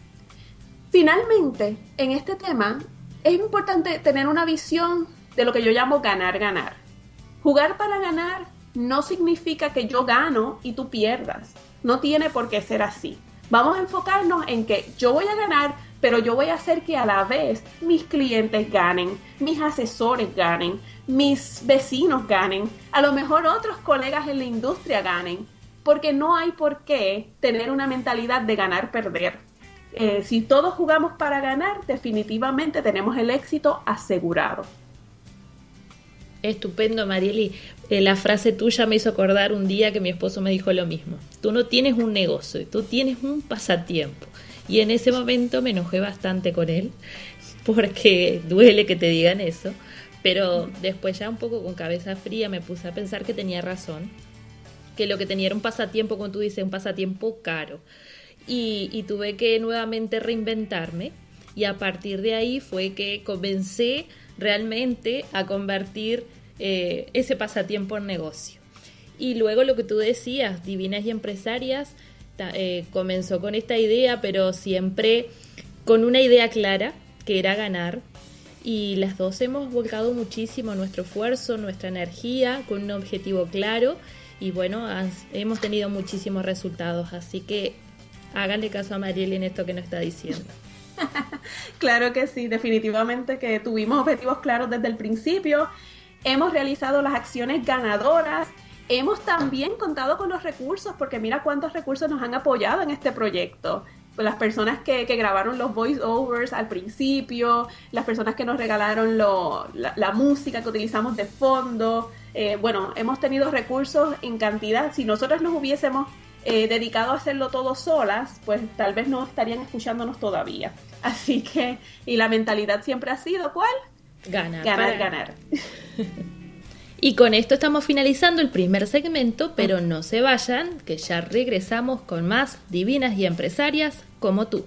Finalmente, 0.90 1.76
en 1.98 2.10
este 2.10 2.34
tema, 2.34 2.80
es 3.22 3.34
importante 3.34 4.00
tener 4.00 4.26
una 4.26 4.44
visión 4.44 5.06
de 5.36 5.44
lo 5.44 5.52
que 5.52 5.62
yo 5.62 5.70
llamo 5.70 6.00
ganar, 6.00 6.38
ganar. 6.40 6.74
Jugar 7.44 7.76
para 7.76 7.98
ganar 7.98 8.46
no 8.74 9.02
significa 9.02 9.72
que 9.72 9.86
yo 9.86 10.04
gano 10.04 10.58
y 10.64 10.72
tú 10.72 10.90
pierdas. 10.90 11.54
No 11.84 12.00
tiene 12.00 12.28
por 12.28 12.48
qué 12.48 12.60
ser 12.60 12.82
así. 12.82 13.18
Vamos 13.50 13.76
a 13.76 13.80
enfocarnos 13.80 14.44
en 14.48 14.66
que 14.66 14.92
yo 14.98 15.12
voy 15.12 15.26
a 15.26 15.36
ganar, 15.36 15.76
pero 16.00 16.18
yo 16.18 16.34
voy 16.34 16.46
a 16.46 16.54
hacer 16.54 16.82
que 16.82 16.96
a 16.96 17.06
la 17.06 17.22
vez 17.22 17.62
mis 17.80 18.02
clientes 18.02 18.70
ganen, 18.70 19.16
mis 19.38 19.60
asesores 19.60 20.34
ganen, 20.34 20.80
mis 21.06 21.62
vecinos 21.66 22.26
ganen, 22.26 22.68
a 22.90 23.00
lo 23.00 23.12
mejor 23.12 23.46
otros 23.46 23.76
colegas 23.78 24.26
en 24.26 24.38
la 24.38 24.44
industria 24.44 25.02
ganen, 25.02 25.46
porque 25.84 26.12
no 26.12 26.36
hay 26.36 26.50
por 26.50 26.80
qué 26.84 27.32
tener 27.40 27.70
una 27.70 27.86
mentalidad 27.86 28.42
de 28.42 28.56
ganar-perder. 28.56 29.49
Eh, 29.94 30.22
si 30.24 30.40
todos 30.40 30.74
jugamos 30.74 31.12
para 31.18 31.40
ganar, 31.40 31.86
definitivamente 31.86 32.82
tenemos 32.82 33.16
el 33.16 33.30
éxito 33.30 33.82
asegurado. 33.86 34.64
Estupendo, 36.42 37.06
Marieli. 37.06 37.52
Eh, 37.90 38.00
la 38.00 38.16
frase 38.16 38.52
tuya 38.52 38.86
me 38.86 38.96
hizo 38.96 39.10
acordar 39.10 39.52
un 39.52 39.66
día 39.66 39.92
que 39.92 40.00
mi 40.00 40.08
esposo 40.08 40.40
me 40.40 40.50
dijo 40.50 40.72
lo 40.72 40.86
mismo. 40.86 41.16
Tú 41.42 41.52
no 41.52 41.66
tienes 41.66 41.94
un 41.94 42.12
negocio, 42.12 42.66
tú 42.66 42.82
tienes 42.82 43.18
un 43.22 43.42
pasatiempo. 43.42 44.26
Y 44.68 44.80
en 44.80 44.90
ese 44.90 45.10
momento 45.12 45.60
me 45.60 45.70
enojé 45.70 46.00
bastante 46.00 46.52
con 46.52 46.68
él, 46.68 46.92
porque 47.66 48.40
duele 48.48 48.86
que 48.86 48.96
te 48.96 49.08
digan 49.08 49.40
eso. 49.40 49.74
Pero 50.22 50.70
después 50.80 51.18
ya 51.18 51.28
un 51.28 51.36
poco 51.36 51.62
con 51.62 51.74
cabeza 51.74 52.14
fría 52.14 52.48
me 52.48 52.60
puse 52.60 52.88
a 52.88 52.94
pensar 52.94 53.24
que 53.24 53.34
tenía 53.34 53.62
razón, 53.62 54.10
que 54.96 55.06
lo 55.06 55.18
que 55.18 55.26
tenía 55.26 55.46
era 55.46 55.54
un 55.54 55.62
pasatiempo, 55.62 56.16
como 56.16 56.30
tú 56.30 56.40
dices, 56.40 56.62
un 56.62 56.70
pasatiempo 56.70 57.38
caro. 57.42 57.80
Y, 58.46 58.90
y 58.92 59.04
tuve 59.04 59.36
que 59.36 59.58
nuevamente 59.60 60.18
reinventarme 60.18 61.12
y 61.54 61.64
a 61.64 61.78
partir 61.78 62.22
de 62.22 62.34
ahí 62.34 62.60
fue 62.60 62.94
que 62.94 63.22
comencé 63.22 64.06
realmente 64.38 65.24
a 65.32 65.46
convertir 65.46 66.24
eh, 66.58 67.08
ese 67.12 67.36
pasatiempo 67.36 67.96
en 67.96 68.06
negocio. 68.06 68.60
Y 69.18 69.34
luego 69.34 69.64
lo 69.64 69.76
que 69.76 69.84
tú 69.84 69.96
decías, 69.98 70.64
Divinas 70.64 71.04
y 71.04 71.10
Empresarias, 71.10 71.92
eh, 72.54 72.86
comenzó 72.92 73.40
con 73.40 73.54
esta 73.54 73.76
idea, 73.76 74.20
pero 74.22 74.52
siempre 74.54 75.28
con 75.84 76.04
una 76.04 76.20
idea 76.20 76.48
clara, 76.48 76.94
que 77.26 77.38
era 77.38 77.54
ganar. 77.54 78.00
Y 78.64 78.96
las 78.96 79.18
dos 79.18 79.40
hemos 79.40 79.70
volcado 79.70 80.14
muchísimo 80.14 80.74
nuestro 80.74 81.02
esfuerzo, 81.02 81.58
nuestra 81.58 81.88
energía, 81.88 82.62
con 82.68 82.84
un 82.84 82.90
objetivo 82.92 83.46
claro. 83.46 83.96
Y 84.38 84.52
bueno, 84.52 84.86
hemos 85.34 85.60
tenido 85.60 85.90
muchísimos 85.90 86.44
resultados. 86.44 87.12
Así 87.12 87.40
que 87.40 87.74
háganle 88.34 88.70
caso 88.70 88.94
a 88.94 88.98
Mariel 88.98 89.42
esto 89.42 89.64
que 89.66 89.74
nos 89.74 89.84
está 89.84 89.98
diciendo. 89.98 90.44
claro 91.78 92.12
que 92.12 92.26
sí, 92.26 92.48
definitivamente 92.48 93.38
que 93.38 93.60
tuvimos 93.60 94.00
objetivos 94.00 94.38
claros 94.38 94.70
desde 94.70 94.88
el 94.88 94.96
principio. 94.96 95.68
Hemos 96.24 96.52
realizado 96.52 97.02
las 97.02 97.14
acciones 97.14 97.64
ganadoras. 97.64 98.48
Hemos 98.88 99.20
también 99.20 99.76
contado 99.78 100.18
con 100.18 100.28
los 100.28 100.42
recursos, 100.42 100.94
porque 100.98 101.18
mira 101.18 101.42
cuántos 101.42 101.72
recursos 101.72 102.10
nos 102.10 102.22
han 102.22 102.34
apoyado 102.34 102.82
en 102.82 102.90
este 102.90 103.12
proyecto. 103.12 103.84
Las 104.16 104.34
personas 104.34 104.80
que, 104.80 105.04
grabaron 105.04 105.56
los 105.56 105.72
voiceovers 105.72 106.52
al 106.52 106.68
principio, 106.68 107.68
las 107.92 108.04
personas 108.04 108.34
que 108.34 108.44
nos 108.44 108.58
regalaron 108.58 109.16
la, 109.16 110.12
música 110.12 110.62
que 110.62 110.68
utilizamos 110.68 111.16
de 111.16 111.24
fondo. 111.24 112.10
Eh, 112.34 112.56
bueno, 112.56 112.92
hemos 112.96 113.20
tenido 113.20 113.50
recursos 113.50 114.14
en 114.20 114.36
cantidad. 114.36 114.92
Si 114.92 115.04
nosotros 115.04 115.40
nos 115.40 115.54
hubiésemos 115.54 116.08
eh, 116.44 116.68
dedicado 116.68 117.12
a 117.12 117.16
hacerlo 117.16 117.48
todo 117.48 117.74
solas, 117.74 118.40
pues 118.44 118.60
tal 118.76 118.94
vez 118.94 119.08
no 119.08 119.24
estarían 119.24 119.60
escuchándonos 119.60 120.18
todavía. 120.18 120.72
Así 121.02 121.42
que, 121.42 121.78
y 122.06 122.16
la 122.16 122.28
mentalidad 122.28 122.82
siempre 122.82 123.10
ha 123.10 123.16
sido, 123.16 123.52
¿cuál? 123.52 123.70
Ganar. 124.26 124.64
Ganar, 124.64 124.98
ganar. 124.98 125.34
Y 127.02 127.14
con 127.14 127.32
esto 127.32 127.54
estamos 127.54 127.86
finalizando 127.86 128.42
el 128.42 128.50
primer 128.50 128.86
segmento, 128.86 129.54
pero 129.56 129.80
no 129.80 130.02
se 130.02 130.20
vayan, 130.20 130.78
que 130.84 130.98
ya 130.98 131.22
regresamos 131.22 132.02
con 132.02 132.28
más 132.28 132.58
divinas 132.68 133.16
y 133.16 133.24
empresarias 133.24 134.00
como 134.18 134.48
tú. 134.48 134.66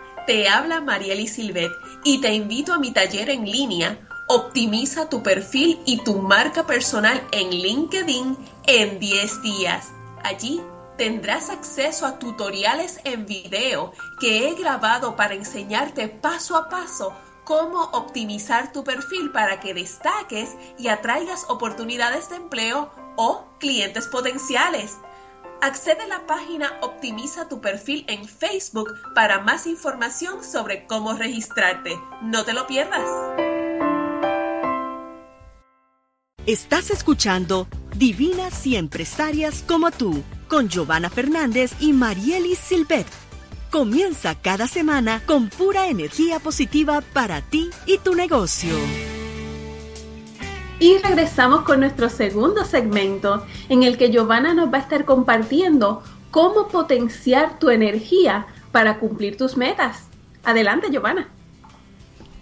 te 0.31 0.47
habla 0.47 0.79
Marieli 0.79 1.27
Silvet 1.27 1.73
y 2.05 2.21
te 2.21 2.33
invito 2.33 2.73
a 2.73 2.79
mi 2.79 2.91
taller 2.91 3.29
en 3.29 3.43
línea 3.43 3.99
Optimiza 4.29 5.09
tu 5.09 5.21
perfil 5.21 5.81
y 5.85 6.01
tu 6.05 6.19
marca 6.19 6.65
personal 6.65 7.21
en 7.33 7.49
LinkedIn 7.49 8.37
en 8.65 8.97
10 8.97 9.41
días. 9.41 9.91
Allí 10.23 10.61
tendrás 10.97 11.49
acceso 11.49 12.05
a 12.05 12.17
tutoriales 12.17 13.01
en 13.03 13.25
video 13.25 13.91
que 14.21 14.47
he 14.47 14.55
grabado 14.55 15.17
para 15.17 15.33
enseñarte 15.33 16.07
paso 16.07 16.55
a 16.55 16.69
paso 16.69 17.13
cómo 17.43 17.81
optimizar 17.91 18.71
tu 18.71 18.85
perfil 18.85 19.33
para 19.33 19.59
que 19.59 19.73
destaques 19.73 20.55
y 20.79 20.87
atraigas 20.87 21.45
oportunidades 21.49 22.29
de 22.29 22.37
empleo 22.37 22.89
o 23.17 23.43
clientes 23.59 24.07
potenciales. 24.07 24.97
Accede 25.61 26.01
a 26.01 26.07
la 26.07 26.25
página 26.25 26.79
Optimiza 26.81 27.47
tu 27.47 27.61
perfil 27.61 28.03
en 28.07 28.25
Facebook 28.25 28.95
para 29.13 29.41
más 29.41 29.67
información 29.67 30.43
sobre 30.43 30.87
cómo 30.87 31.13
registrarte. 31.13 31.91
No 32.23 32.43
te 32.43 32.53
lo 32.53 32.65
pierdas. 32.65 33.07
Estás 36.47 36.89
escuchando 36.89 37.67
Divinas 37.95 38.65
y 38.65 38.75
Empresarias 38.75 39.63
como 39.67 39.91
tú 39.91 40.23
con 40.47 40.67
Giovanna 40.67 41.11
Fernández 41.11 41.73
y 41.79 41.93
Marielis 41.93 42.57
Silvet. 42.57 43.05
Comienza 43.69 44.33
cada 44.41 44.67
semana 44.67 45.21
con 45.27 45.49
pura 45.49 45.87
energía 45.89 46.39
positiva 46.39 47.01
para 47.13 47.41
ti 47.41 47.69
y 47.85 47.99
tu 47.99 48.15
negocio. 48.15 48.73
Y 50.81 50.97
regresamos 50.97 51.61
con 51.61 51.81
nuestro 51.81 52.09
segundo 52.09 52.65
segmento 52.65 53.45
en 53.69 53.83
el 53.83 53.99
que 53.99 54.09
Giovanna 54.09 54.55
nos 54.55 54.73
va 54.73 54.79
a 54.79 54.81
estar 54.81 55.05
compartiendo 55.05 56.01
cómo 56.31 56.69
potenciar 56.69 57.59
tu 57.59 57.69
energía 57.69 58.47
para 58.71 58.97
cumplir 58.97 59.37
tus 59.37 59.57
metas. 59.57 60.07
Adelante, 60.43 60.87
Giovanna. 60.91 61.29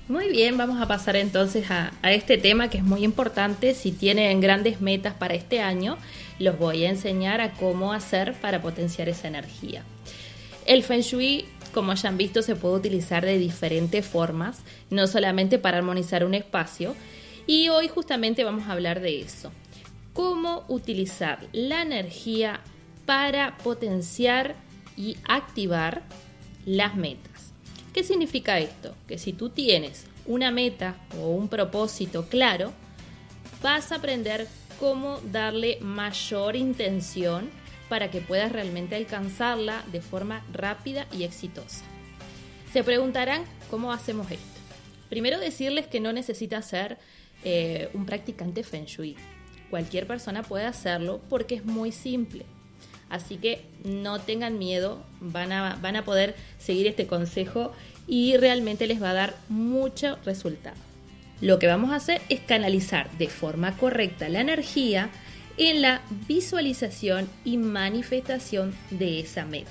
Muy 0.08 0.30
bien, 0.30 0.56
vamos 0.56 0.82
a 0.82 0.88
pasar 0.88 1.18
entonces 1.18 1.70
a, 1.70 1.92
este 2.04 2.38
tema 2.38 2.70
que 2.70 2.78
es 2.78 2.84
muy 2.86 3.04
importante. 3.04 3.74
Si 3.74 3.92
tienen 3.92 4.40
grandes 4.40 4.80
metas 4.80 5.14
para 5.16 5.34
este 5.34 5.60
año, 5.60 5.98
los 6.40 6.58
voy 6.58 6.86
a 6.86 6.90
enseñar 6.90 7.42
a 7.42 7.52
cómo 7.52 7.92
hacer 7.92 8.36
para 8.36 8.62
potenciar 8.62 9.10
esa 9.10 9.28
energía. 9.28 9.84
El 10.66 10.84
Feng 10.84 11.02
Shui, 11.02 11.44
como 11.74 11.94
ya 11.94 12.08
han 12.08 12.16
visto, 12.16 12.42
se 12.42 12.56
puede 12.56 12.76
utilizar 12.76 13.26
de 13.26 13.38
diferentes 13.38 14.08
formas, 14.08 14.60
no 14.90 15.08
solamente 15.08 15.60
para 15.60 15.80
armonizar 15.80 16.24
un 16.24 16.36
espacio, 16.36 16.96
y 17.50 17.68
hoy 17.70 17.88
justamente 17.88 18.44
vamos 18.44 18.68
a 18.68 18.74
hablar 18.74 19.00
de 19.00 19.22
eso. 19.22 19.52
Cómo 20.14 20.66
utilizar 20.68 21.48
la 21.52 21.82
energía 21.82 22.60
para 23.08 23.58
potenciar 23.58 24.56
y 24.96 25.18
activar 25.28 26.04
las 26.68 26.96
metas. 26.96 27.52
¿Qué 27.92 28.04
significa 28.04 28.60
esto? 28.60 28.94
Que 29.08 29.18
si 29.18 29.34
tú 29.34 29.50
tienes 29.50 30.06
una 30.28 30.52
meta 30.52 30.98
o 31.18 31.30
un 31.30 31.48
propósito 31.48 32.28
claro, 32.30 32.72
vas 33.64 33.92
a 33.92 33.96
aprender 33.96 34.48
cómo 34.80 35.20
darle 35.32 35.80
mayor 35.82 36.56
intención 36.56 37.50
para 37.90 38.12
que 38.12 38.22
puedas 38.22 38.52
realmente 38.52 38.96
alcanzarla 38.96 39.84
de 39.92 40.02
forma 40.02 40.46
rápida 40.54 41.08
y 41.12 41.24
exitosa. 41.24 41.84
Se 42.72 42.84
preguntarán 42.84 43.44
cómo 43.72 43.92
hacemos 43.92 44.30
esto. 44.30 44.46
Primero 45.10 45.40
decirles 45.40 45.88
que 45.88 46.00
no 46.00 46.14
necesita 46.14 46.62
ser 46.62 47.00
eh, 47.44 47.90
un 47.94 48.06
practicante 48.06 48.64
Feng 48.64 48.86
Shui. 48.86 49.16
Cualquier 49.70 50.08
persona 50.08 50.44
puede 50.44 50.66
hacerlo 50.66 51.22
porque 51.30 51.56
es 51.56 51.66
muy 51.66 51.92
simple. 51.92 52.46
Así 53.10 53.38
que 53.38 53.66
no 53.84 54.20
tengan 54.20 54.60
miedo, 54.60 55.04
van 55.20 55.52
a, 55.52 55.76
van 55.82 55.96
a 55.96 56.06
poder 56.06 56.36
seguir 56.60 56.88
este 56.88 57.08
consejo 57.08 57.72
y 58.08 58.38
realmente 58.38 58.88
les 58.88 59.02
va 59.02 59.12
a 59.12 59.16
dar 59.16 59.36
mucho 59.50 60.18
resultado. 60.26 60.78
Lo 61.42 61.58
que 61.58 61.68
vamos 61.68 61.92
a 61.92 61.96
hacer 61.96 62.22
es 62.30 62.42
canalizar 62.42 63.10
de 63.18 63.28
forma 63.28 63.78
correcta 63.78 64.30
la 64.30 64.42
energía 64.42 65.10
en 65.58 65.82
la 65.82 66.02
visualización 66.28 67.30
y 67.46 67.58
manifestación 67.58 68.76
de 68.92 69.20
esa 69.20 69.46
meta. 69.46 69.70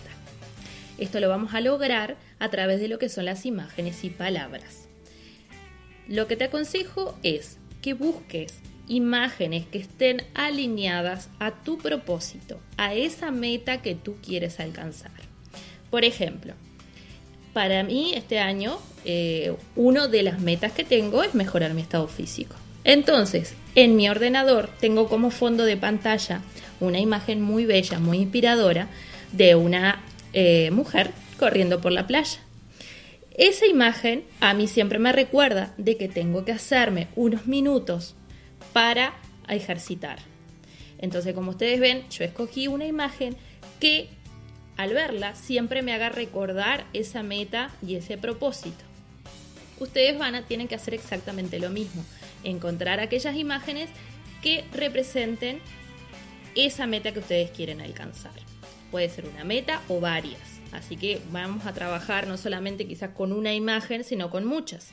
Esto 0.98 1.20
lo 1.20 1.28
vamos 1.28 1.54
a 1.54 1.60
lograr 1.60 2.16
a 2.38 2.50
través 2.50 2.80
de 2.80 2.88
lo 2.88 2.98
que 2.98 3.08
son 3.08 3.24
las 3.24 3.46
imágenes 3.46 4.02
y 4.04 4.10
palabras. 4.10 4.87
Lo 6.08 6.26
que 6.26 6.36
te 6.36 6.44
aconsejo 6.44 7.18
es 7.22 7.58
que 7.82 7.92
busques 7.92 8.60
imágenes 8.88 9.66
que 9.66 9.78
estén 9.78 10.24
alineadas 10.34 11.28
a 11.38 11.50
tu 11.62 11.76
propósito, 11.76 12.58
a 12.78 12.94
esa 12.94 13.30
meta 13.30 13.82
que 13.82 13.94
tú 13.94 14.16
quieres 14.24 14.58
alcanzar. 14.58 15.12
Por 15.90 16.04
ejemplo, 16.04 16.54
para 17.52 17.82
mí 17.82 18.12
este 18.14 18.38
año 18.38 18.78
eh, 19.04 19.54
una 19.76 20.08
de 20.08 20.22
las 20.22 20.40
metas 20.40 20.72
que 20.72 20.84
tengo 20.84 21.22
es 21.22 21.34
mejorar 21.34 21.74
mi 21.74 21.82
estado 21.82 22.08
físico. 22.08 22.56
Entonces, 22.84 23.54
en 23.74 23.96
mi 23.96 24.08
ordenador 24.08 24.70
tengo 24.80 25.08
como 25.08 25.30
fondo 25.30 25.64
de 25.64 25.76
pantalla 25.76 26.40
una 26.80 27.00
imagen 27.00 27.42
muy 27.42 27.66
bella, 27.66 27.98
muy 27.98 28.18
inspiradora 28.18 28.88
de 29.32 29.54
una 29.56 30.02
eh, 30.32 30.70
mujer 30.70 31.10
corriendo 31.38 31.80
por 31.80 31.92
la 31.92 32.06
playa. 32.06 32.40
Esa 33.38 33.66
imagen 33.66 34.24
a 34.40 34.52
mí 34.52 34.66
siempre 34.66 34.98
me 34.98 35.12
recuerda 35.12 35.72
de 35.78 35.96
que 35.96 36.08
tengo 36.08 36.44
que 36.44 36.50
hacerme 36.50 37.06
unos 37.14 37.46
minutos 37.46 38.16
para 38.72 39.14
ejercitar. 39.48 40.18
Entonces, 40.98 41.34
como 41.34 41.52
ustedes 41.52 41.78
ven, 41.78 42.04
yo 42.10 42.24
escogí 42.24 42.66
una 42.66 42.84
imagen 42.84 43.36
que 43.78 44.08
al 44.76 44.92
verla 44.92 45.36
siempre 45.36 45.82
me 45.82 45.92
haga 45.92 46.08
recordar 46.08 46.84
esa 46.92 47.22
meta 47.22 47.70
y 47.80 47.94
ese 47.94 48.18
propósito. 48.18 48.84
Ustedes 49.78 50.18
van 50.18 50.34
a 50.34 50.42
tienen 50.42 50.66
que 50.66 50.74
hacer 50.74 50.94
exactamente 50.94 51.60
lo 51.60 51.70
mismo, 51.70 52.04
encontrar 52.42 52.98
aquellas 52.98 53.36
imágenes 53.36 53.88
que 54.42 54.64
representen 54.72 55.60
esa 56.56 56.88
meta 56.88 57.12
que 57.12 57.20
ustedes 57.20 57.52
quieren 57.52 57.80
alcanzar. 57.82 58.32
Puede 58.90 59.08
ser 59.08 59.26
una 59.26 59.44
meta 59.44 59.80
o 59.86 60.00
varias. 60.00 60.57
Así 60.72 60.96
que 60.96 61.20
vamos 61.32 61.66
a 61.66 61.72
trabajar 61.72 62.26
no 62.26 62.36
solamente 62.36 62.86
quizás 62.86 63.10
con 63.10 63.32
una 63.32 63.54
imagen, 63.54 64.04
sino 64.04 64.30
con 64.30 64.44
muchas. 64.44 64.90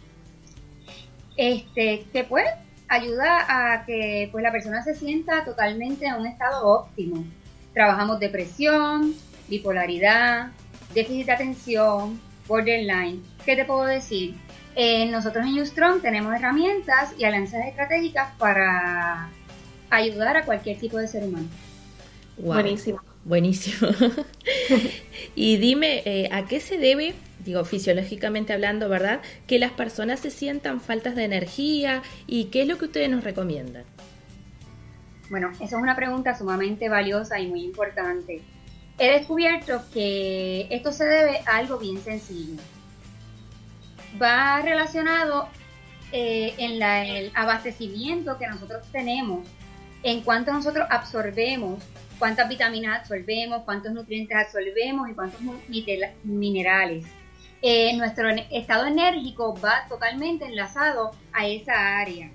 este, 1.36 2.04
que 2.12 2.24
pues 2.24 2.46
ayuda 2.88 3.46
a 3.48 3.84
que 3.86 4.28
pues, 4.32 4.42
la 4.42 4.50
persona 4.50 4.82
se 4.82 4.94
sienta 4.94 5.44
totalmente 5.44 6.06
en 6.06 6.14
un 6.14 6.26
estado 6.26 6.66
óptimo. 6.66 7.24
Trabajamos 7.72 8.20
depresión, 8.20 9.14
bipolaridad, 9.48 10.50
déficit 10.94 11.26
de 11.26 11.32
atención, 11.32 12.20
borderline. 12.46 13.22
¿Qué 13.44 13.56
te 13.56 13.64
puedo 13.64 13.84
decir? 13.84 14.34
nosotros 15.08 15.46
en 15.46 15.60
Ustrong 15.60 16.02
tenemos 16.02 16.34
herramientas 16.34 17.14
y 17.16 17.22
alianzas 17.22 17.64
estratégicas 17.64 18.32
para 18.38 19.28
ayudar 19.88 20.36
a 20.36 20.44
cualquier 20.44 20.78
tipo 20.78 20.98
de 20.98 21.06
ser 21.06 21.22
humano. 21.22 21.46
Buenísimo. 22.36 23.00
Buenísimo. 23.24 23.90
y 25.34 25.56
dime, 25.56 26.02
eh, 26.04 26.28
¿a 26.30 26.44
qué 26.44 26.60
se 26.60 26.76
debe, 26.76 27.14
digo, 27.44 27.64
fisiológicamente 27.64 28.52
hablando, 28.52 28.88
¿verdad? 28.88 29.20
Que 29.46 29.58
las 29.58 29.72
personas 29.72 30.20
se 30.20 30.30
sientan 30.30 30.80
faltas 30.80 31.14
de 31.14 31.24
energía 31.24 32.02
y 32.26 32.46
qué 32.46 32.62
es 32.62 32.68
lo 32.68 32.76
que 32.76 32.84
ustedes 32.86 33.08
nos 33.08 33.24
recomiendan? 33.24 33.84
Bueno, 35.30 35.50
esa 35.52 35.64
es 35.64 35.72
una 35.72 35.96
pregunta 35.96 36.36
sumamente 36.36 36.90
valiosa 36.90 37.40
y 37.40 37.48
muy 37.48 37.64
importante. 37.64 38.42
He 38.98 39.10
descubierto 39.10 39.82
que 39.92 40.68
esto 40.70 40.92
se 40.92 41.04
debe 41.04 41.38
a 41.46 41.56
algo 41.56 41.78
bien 41.78 41.98
sencillo. 42.00 42.60
Va 44.20 44.60
relacionado 44.60 45.48
eh, 46.12 46.54
en 46.58 46.82
el 46.82 47.32
abastecimiento 47.34 48.38
que 48.38 48.46
nosotros 48.46 48.86
tenemos, 48.92 49.48
en 50.02 50.20
cuanto 50.20 50.52
nosotros 50.52 50.86
absorbemos 50.90 51.82
cuántas 52.24 52.48
vitaminas 52.48 53.00
absorbemos, 53.00 53.64
cuántos 53.64 53.92
nutrientes 53.92 54.34
absorbemos 54.34 55.10
y 55.10 55.12
cuántos 55.12 55.40
minerales. 56.22 57.04
Eh, 57.60 57.94
nuestro 57.98 58.30
estado 58.50 58.86
enérgico 58.86 59.54
va 59.62 59.86
totalmente 59.90 60.46
enlazado 60.46 61.10
a 61.34 61.46
esa 61.46 61.98
área. 61.98 62.30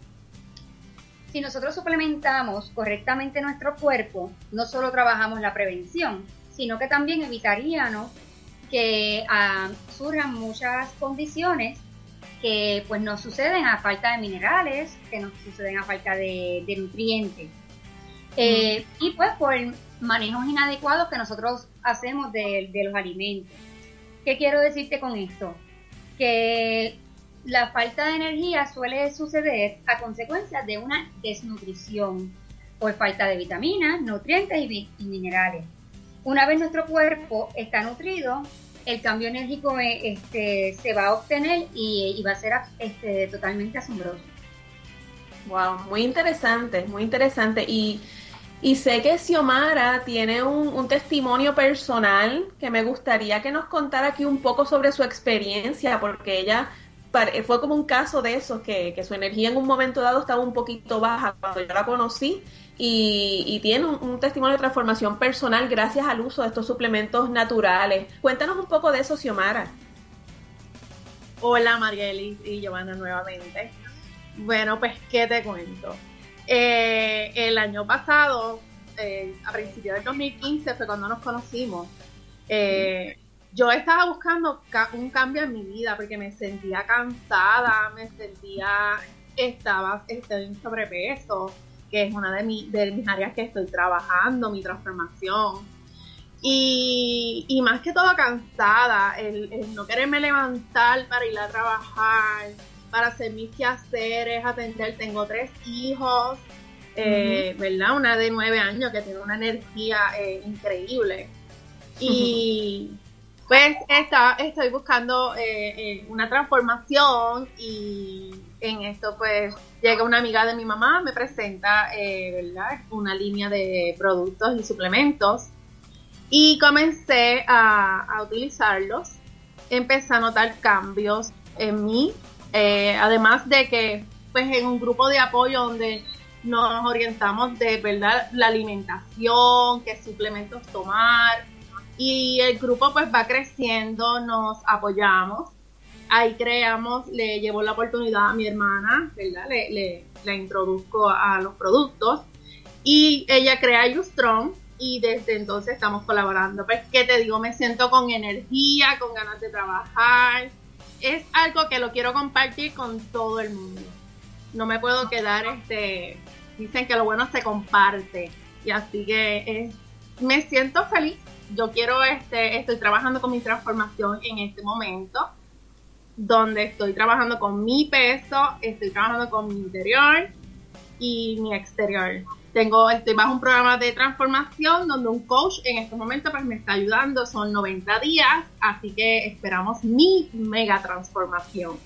Si 1.32 1.42
nosotros 1.42 1.74
suplementamos 1.74 2.70
correctamente 2.76 3.42
nuestro 3.42 3.76
cuerpo, 3.78 4.32
no 4.52 4.68
solo 4.68 4.92
trabajamos 4.92 5.42
la 5.42 5.56
prevención, 5.56 6.24
sino 6.56 6.78
que 6.78 6.86
también 6.86 7.24
evitaríamos 7.24 8.12
que 8.70 9.26
ah, 9.28 9.70
surjan 9.98 10.36
muchas 10.36 10.92
condiciones 11.00 11.80
que 12.44 12.86
pues 12.88 13.02
nos 13.02 13.22
suceden 13.22 13.66
a 13.66 13.80
falta 13.80 14.12
de 14.12 14.20
minerales, 14.20 14.96
que 15.10 15.20
nos 15.20 15.34
suceden 15.44 15.80
a 15.80 15.84
falta 15.84 16.16
de 16.16 16.76
nutrientes. 16.78 17.50
Eh, 18.42 18.86
y 19.02 19.12
pues 19.12 19.32
por 19.38 19.54
manejos 20.00 20.46
inadecuados 20.48 21.10
que 21.10 21.18
nosotros 21.18 21.68
hacemos 21.84 22.32
de, 22.32 22.72
los 22.86 22.96
alimentos. 22.96 23.52
¿Qué 24.24 24.38
quiero 24.38 24.62
decirte 24.62 25.02
con 25.02 25.18
esto? 25.18 25.54
Que 26.18 26.98
la 27.44 27.72
falta 27.72 28.06
de 28.06 28.16
energía 28.16 28.66
suele 28.72 29.14
suceder 29.14 29.80
a 29.88 30.00
consecuencia 30.00 30.62
de 30.64 30.78
una 30.78 31.12
desnutrición. 31.22 32.32
por 32.80 32.94
falta 32.94 33.26
de 33.26 33.36
vitaminas, 33.36 34.02
nutrientes 34.02 34.58
y, 34.58 34.88
minerales. 35.00 35.66
Una 36.24 36.48
vez 36.48 36.60
nuestro 36.60 36.86
cuerpo 36.86 37.50
está 37.54 37.82
nutrido, 37.82 38.42
el 38.86 39.02
cambio 39.02 39.28
enérgico 39.28 39.78
eh, 39.78 40.14
este, 40.14 40.78
se 40.82 40.94
va 40.94 41.08
a 41.08 41.14
obtener 41.16 41.68
y, 41.74 42.24
va 42.26 42.32
a 42.32 42.36
ser 42.36 42.54
este, 42.80 43.28
totalmente 43.28 43.80
asombroso. 43.80 44.24
Wow, 45.48 45.90
muy 45.90 46.04
interesante, 46.04 46.86
muy 46.86 47.04
interesante. 47.04 47.66
Y, 47.68 48.00
sé 48.76 49.02
que 49.02 49.18
Xiomara 49.18 50.04
tiene 50.06 50.44
un, 50.44 50.88
testimonio 50.88 51.56
personal 51.56 52.46
que 52.60 52.70
me 52.70 52.84
gustaría 52.84 53.42
que 53.42 53.52
nos 53.52 53.66
contara 53.66 54.08
aquí 54.08 54.26
un 54.26 54.42
poco 54.42 54.66
sobre 54.66 54.92
su 54.92 55.04
experiencia, 55.04 56.00
porque 56.00 56.40
ella 56.40 56.70
fue 57.46 57.60
como 57.62 57.74
un 57.76 57.86
caso 57.86 58.22
de 58.22 58.36
esos, 58.36 58.62
que, 58.62 58.94
que 58.94 59.04
su 59.04 59.14
energía 59.14 59.50
en 59.50 59.58
un 59.58 59.66
momento 59.66 60.02
dado 60.02 60.20
estaba 60.20 60.42
un 60.42 60.54
poquito 60.54 61.00
baja 61.00 61.36
cuando 61.40 61.62
yo 61.62 61.74
la 61.74 61.86
conocí 61.86 62.44
y, 62.82 63.60
tiene 63.62 63.86
un, 63.86 64.20
testimonio 64.22 64.54
de 64.54 64.60
transformación 64.60 65.20
personal 65.20 65.68
gracias 65.68 66.08
al 66.08 66.22
uso 66.22 66.42
de 66.42 66.48
estos 66.48 66.66
suplementos 66.66 67.30
naturales. 67.30 68.08
Cuéntanos 68.22 68.58
un 68.58 68.68
poco 68.68 68.92
de 68.92 69.02
eso, 69.02 69.18
Xiomara. 69.18 69.68
Hola, 71.42 71.78
Marielis 71.78 72.38
y 72.46 72.62
Giovanna 72.62 72.96
nuevamente. 72.96 73.72
Bueno, 74.38 74.80
pues, 74.80 74.98
¿qué 75.12 75.28
te 75.28 75.44
cuento? 75.44 75.94
Eh, 76.52 77.32
el 77.36 77.60
año 77.60 77.86
pasado, 77.86 78.60
eh, 78.98 79.36
a 79.46 79.52
principios 79.52 79.98
del 79.98 80.04
2015, 80.04 80.74
fue 80.74 80.88
cuando 80.88 81.08
nos 81.08 81.20
conocimos. 81.20 81.88
Eh, 82.48 83.20
yo 83.54 83.72
estaba 83.72 84.06
buscando 84.08 84.64
un 84.94 85.12
cambio 85.12 85.44
en 85.44 85.54
mi 85.54 85.64
vida 85.64 85.96
porque 85.96 86.18
me 86.18 86.32
sentía 86.32 86.84
cansada, 86.88 87.92
me 87.96 88.08
sentía, 88.10 88.98
estaba, 89.38 90.04
estaba 90.08 90.42
en 90.42 90.60
sobrepeso 90.60 91.54
que 91.92 92.08
es 92.08 92.14
una 92.14 92.32
de, 92.32 92.68
de 92.70 92.92
mis 92.92 93.08
áreas 93.08 93.34
que 93.36 93.44
estoy 93.44 93.68
trabajando, 93.68 94.50
mi 94.50 94.64
transformación. 94.64 95.68
Y, 96.42 97.60
más 97.64 97.82
que 97.82 97.92
todo 97.92 98.16
cansada, 98.16 99.20
el, 99.20 99.76
no 99.76 99.86
quererme 99.86 100.20
levantar 100.20 101.08
para 101.08 101.26
ir 101.26 101.38
a 101.38 101.48
trabajar, 101.50 102.48
para 102.90 103.08
hacer 103.08 103.32
mis 103.34 103.56
quehaceres, 103.56 104.46
atender. 104.46 104.98
Tengo 104.98 105.26
tres 105.26 105.52
hijos, 105.66 106.38
eh, 106.96 107.56
¿verdad? 107.58 107.96
Una 107.96 108.18
de 108.18 108.32
nueve 108.32 108.60
años 108.60 108.92
que 108.92 109.02
tiene 109.02 109.20
una 109.20 109.36
energía 109.36 110.00
eh, 110.20 110.42
increíble. 110.46 111.30
Y 112.02 112.92
pues 113.46 113.76
está, 113.90 114.38
estoy 114.40 114.70
buscando 114.70 115.36
eh, 115.36 116.06
una 116.08 116.30
transformación 116.30 117.50
y 117.58 118.32
en 118.62 118.84
esto 118.84 119.16
pues 119.18 119.54
llega 119.82 120.04
una 120.04 120.20
amiga 120.20 120.46
de 120.46 120.56
mi 120.56 120.64
mamá, 120.64 121.02
me 121.02 121.12
presenta 121.12 121.90
¿verdad? 121.92 122.84
una 122.90 123.14
línea 123.14 123.50
de 123.50 123.96
productos 123.98 124.58
y 124.58 124.64
suplementos 124.64 125.50
y 126.30 126.60
comencé 126.60 127.44
a, 127.48 128.22
utilizarlos. 128.24 129.14
Empecé 129.70 130.14
a 130.14 130.20
notar 130.20 130.60
cambios 130.60 131.32
en 131.58 131.86
mí, 131.86 132.14
eh, 132.54 132.96
además 132.96 133.48
de 133.48 133.70
que 133.70 134.06
pues 134.32 134.56
en 134.56 134.66
un 134.66 134.80
grupo 134.80 135.08
de 135.08 135.20
apoyo 135.20 135.64
donde 135.64 136.04
nos 136.44 136.86
orientamos 136.86 137.58
de 137.60 137.78
verdad 137.78 138.30
la 138.34 138.48
alimentación, 138.48 139.82
qué 139.84 140.02
suplementos 140.04 140.62
tomar 140.68 141.46
y 141.98 142.40
el 142.42 142.58
grupo 142.60 142.94
pues 142.94 143.14
va 143.14 143.26
creciendo, 143.28 144.20
nos 144.22 144.60
apoyamos 144.66 145.50
ahí 146.10 146.36
creamos, 146.36 147.08
le 147.08 147.40
llevo 147.40 147.62
la 147.62 147.74
oportunidad 147.74 148.30
a 148.30 148.34
mi 148.34 148.48
hermana, 148.48 149.12
¿verdad? 149.16 149.48
Le, 149.48 149.70
le, 149.72 150.06
la 150.26 150.34
introduzco 150.34 151.10
a 151.10 151.40
los 151.40 151.54
productos 151.56 152.22
y 152.84 153.26
ella 153.30 153.60
crea 153.60 153.86
Ustrom 153.98 154.54
y 154.78 155.00
desde 155.00 155.36
entonces 155.36 155.76
estamos 155.76 156.04
colaborando. 156.04 156.66
Pues, 156.66 156.82
¿qué 156.92 157.04
te 157.04 157.20
digo? 157.20 157.40
Me 157.40 157.54
siento 157.54 157.90
con 157.90 158.10
energía, 158.10 158.98
con 159.00 159.14
ganas 159.14 159.40
de 159.40 159.50
trabajar. 159.50 160.50
Es 161.02 161.26
algo 161.34 161.70
que 161.70 161.80
lo 161.80 161.92
quiero 161.92 162.14
compartir 162.14 162.74
con 162.74 163.00
todo 163.00 163.40
el 163.40 163.54
mundo. 163.54 163.82
No 164.54 164.66
me 164.66 164.80
puedo 164.80 165.10
quedar, 165.10 165.46
este, 165.46 166.18
dicen 166.58 166.88
que 166.88 166.96
lo 166.96 167.06
bueno 167.06 167.30
se 167.32 167.42
comparte. 167.42 168.32
Y 168.66 168.72
así 168.72 169.06
que 169.06 169.38
eh, 169.38 169.72
me 170.20 170.42
siento 170.42 170.86
feliz. 170.88 171.18
Yo 171.56 171.72
quiero, 171.72 172.04
este, 172.04 172.60
estoy 172.60 172.78
trabajando 172.78 173.22
con 173.22 173.32
mi 173.32 173.40
transformación 173.40 174.20
en 174.24 174.40
este 174.40 174.62
momento 174.62 175.30
donde 176.22 176.64
estoy 176.64 176.92
trabajando 176.92 177.40
con 177.40 177.64
mi 177.64 177.86
peso, 177.86 178.50
estoy 178.62 178.92
trabajando 178.92 179.30
con 179.30 179.48
mi 179.48 179.54
interior 179.54 180.28
y 181.00 181.38
mi 181.40 181.56
exterior. 181.56 182.26
Tengo, 182.60 182.90
estoy 182.90 183.14
bajo 183.14 183.32
un 183.32 183.40
programa 183.40 183.78
de 183.78 183.94
transformación 183.94 184.86
donde 184.90 185.08
un 185.08 185.20
coach 185.26 185.60
en 185.64 185.78
estos 185.78 185.98
momentos 185.98 186.30
pues 186.30 186.44
me 186.44 186.56
está 186.56 186.74
ayudando, 186.74 187.26
son 187.26 187.54
90 187.54 188.02
días, 188.02 188.28
así 188.60 188.92
que 188.92 189.28
esperamos 189.28 189.82
mi 189.86 190.30
mega 190.34 190.82
transformación. 190.82 191.78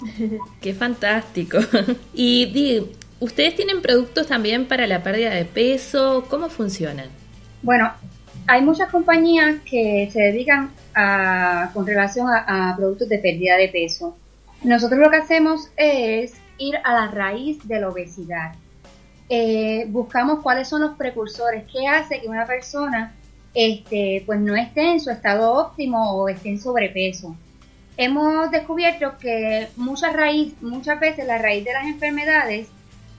Qué 0.60 0.74
fantástico. 0.74 1.58
Y 2.12 2.46
di, 2.46 2.90
¿ustedes 3.20 3.54
tienen 3.54 3.80
productos 3.80 4.26
también 4.26 4.66
para 4.66 4.88
la 4.88 5.00
pérdida 5.00 5.30
de 5.30 5.44
peso? 5.44 6.26
¿Cómo 6.28 6.48
funcionan? 6.48 7.06
Bueno, 7.62 7.92
hay 8.48 8.62
muchas 8.62 8.90
compañías 8.90 9.60
que 9.64 10.10
se 10.12 10.22
dedican 10.22 10.72
a, 10.92 11.70
con 11.72 11.86
relación 11.86 12.26
a, 12.28 12.74
productos 12.76 13.08
de 13.08 13.18
pérdida 13.18 13.56
de 13.56 13.68
peso. 13.68 14.16
Nosotros 14.64 14.98
lo 14.98 15.08
que 15.08 15.18
hacemos 15.18 15.70
es 15.76 16.32
ir 16.58 16.74
a 16.82 16.94
la 16.94 17.06
raíz 17.12 17.64
de 17.68 17.80
la 17.80 17.90
obesidad. 17.90 18.54
Eh, 19.32 19.86
buscamos 19.88 20.40
cuáles 20.40 20.68
son 20.68 20.80
los 20.80 20.96
precursores, 20.96 21.64
qué 21.72 21.86
hace 21.86 22.20
que 22.20 22.26
una 22.26 22.46
persona 22.46 23.14
este, 23.54 24.24
pues 24.26 24.40
no 24.40 24.56
esté 24.56 24.90
en 24.90 24.98
su 24.98 25.10
estado 25.10 25.52
óptimo 25.52 26.14
o 26.14 26.28
esté 26.28 26.48
en 26.48 26.60
sobrepeso. 26.60 27.36
Hemos 27.96 28.50
descubierto 28.50 29.18
que 29.18 29.68
muchas 29.76 30.14
raíz, 30.14 30.60
muchas 30.60 30.98
veces 30.98 31.28
la 31.28 31.38
raíz 31.38 31.64
de 31.64 31.72
las 31.72 31.84
enfermedades 31.84 32.68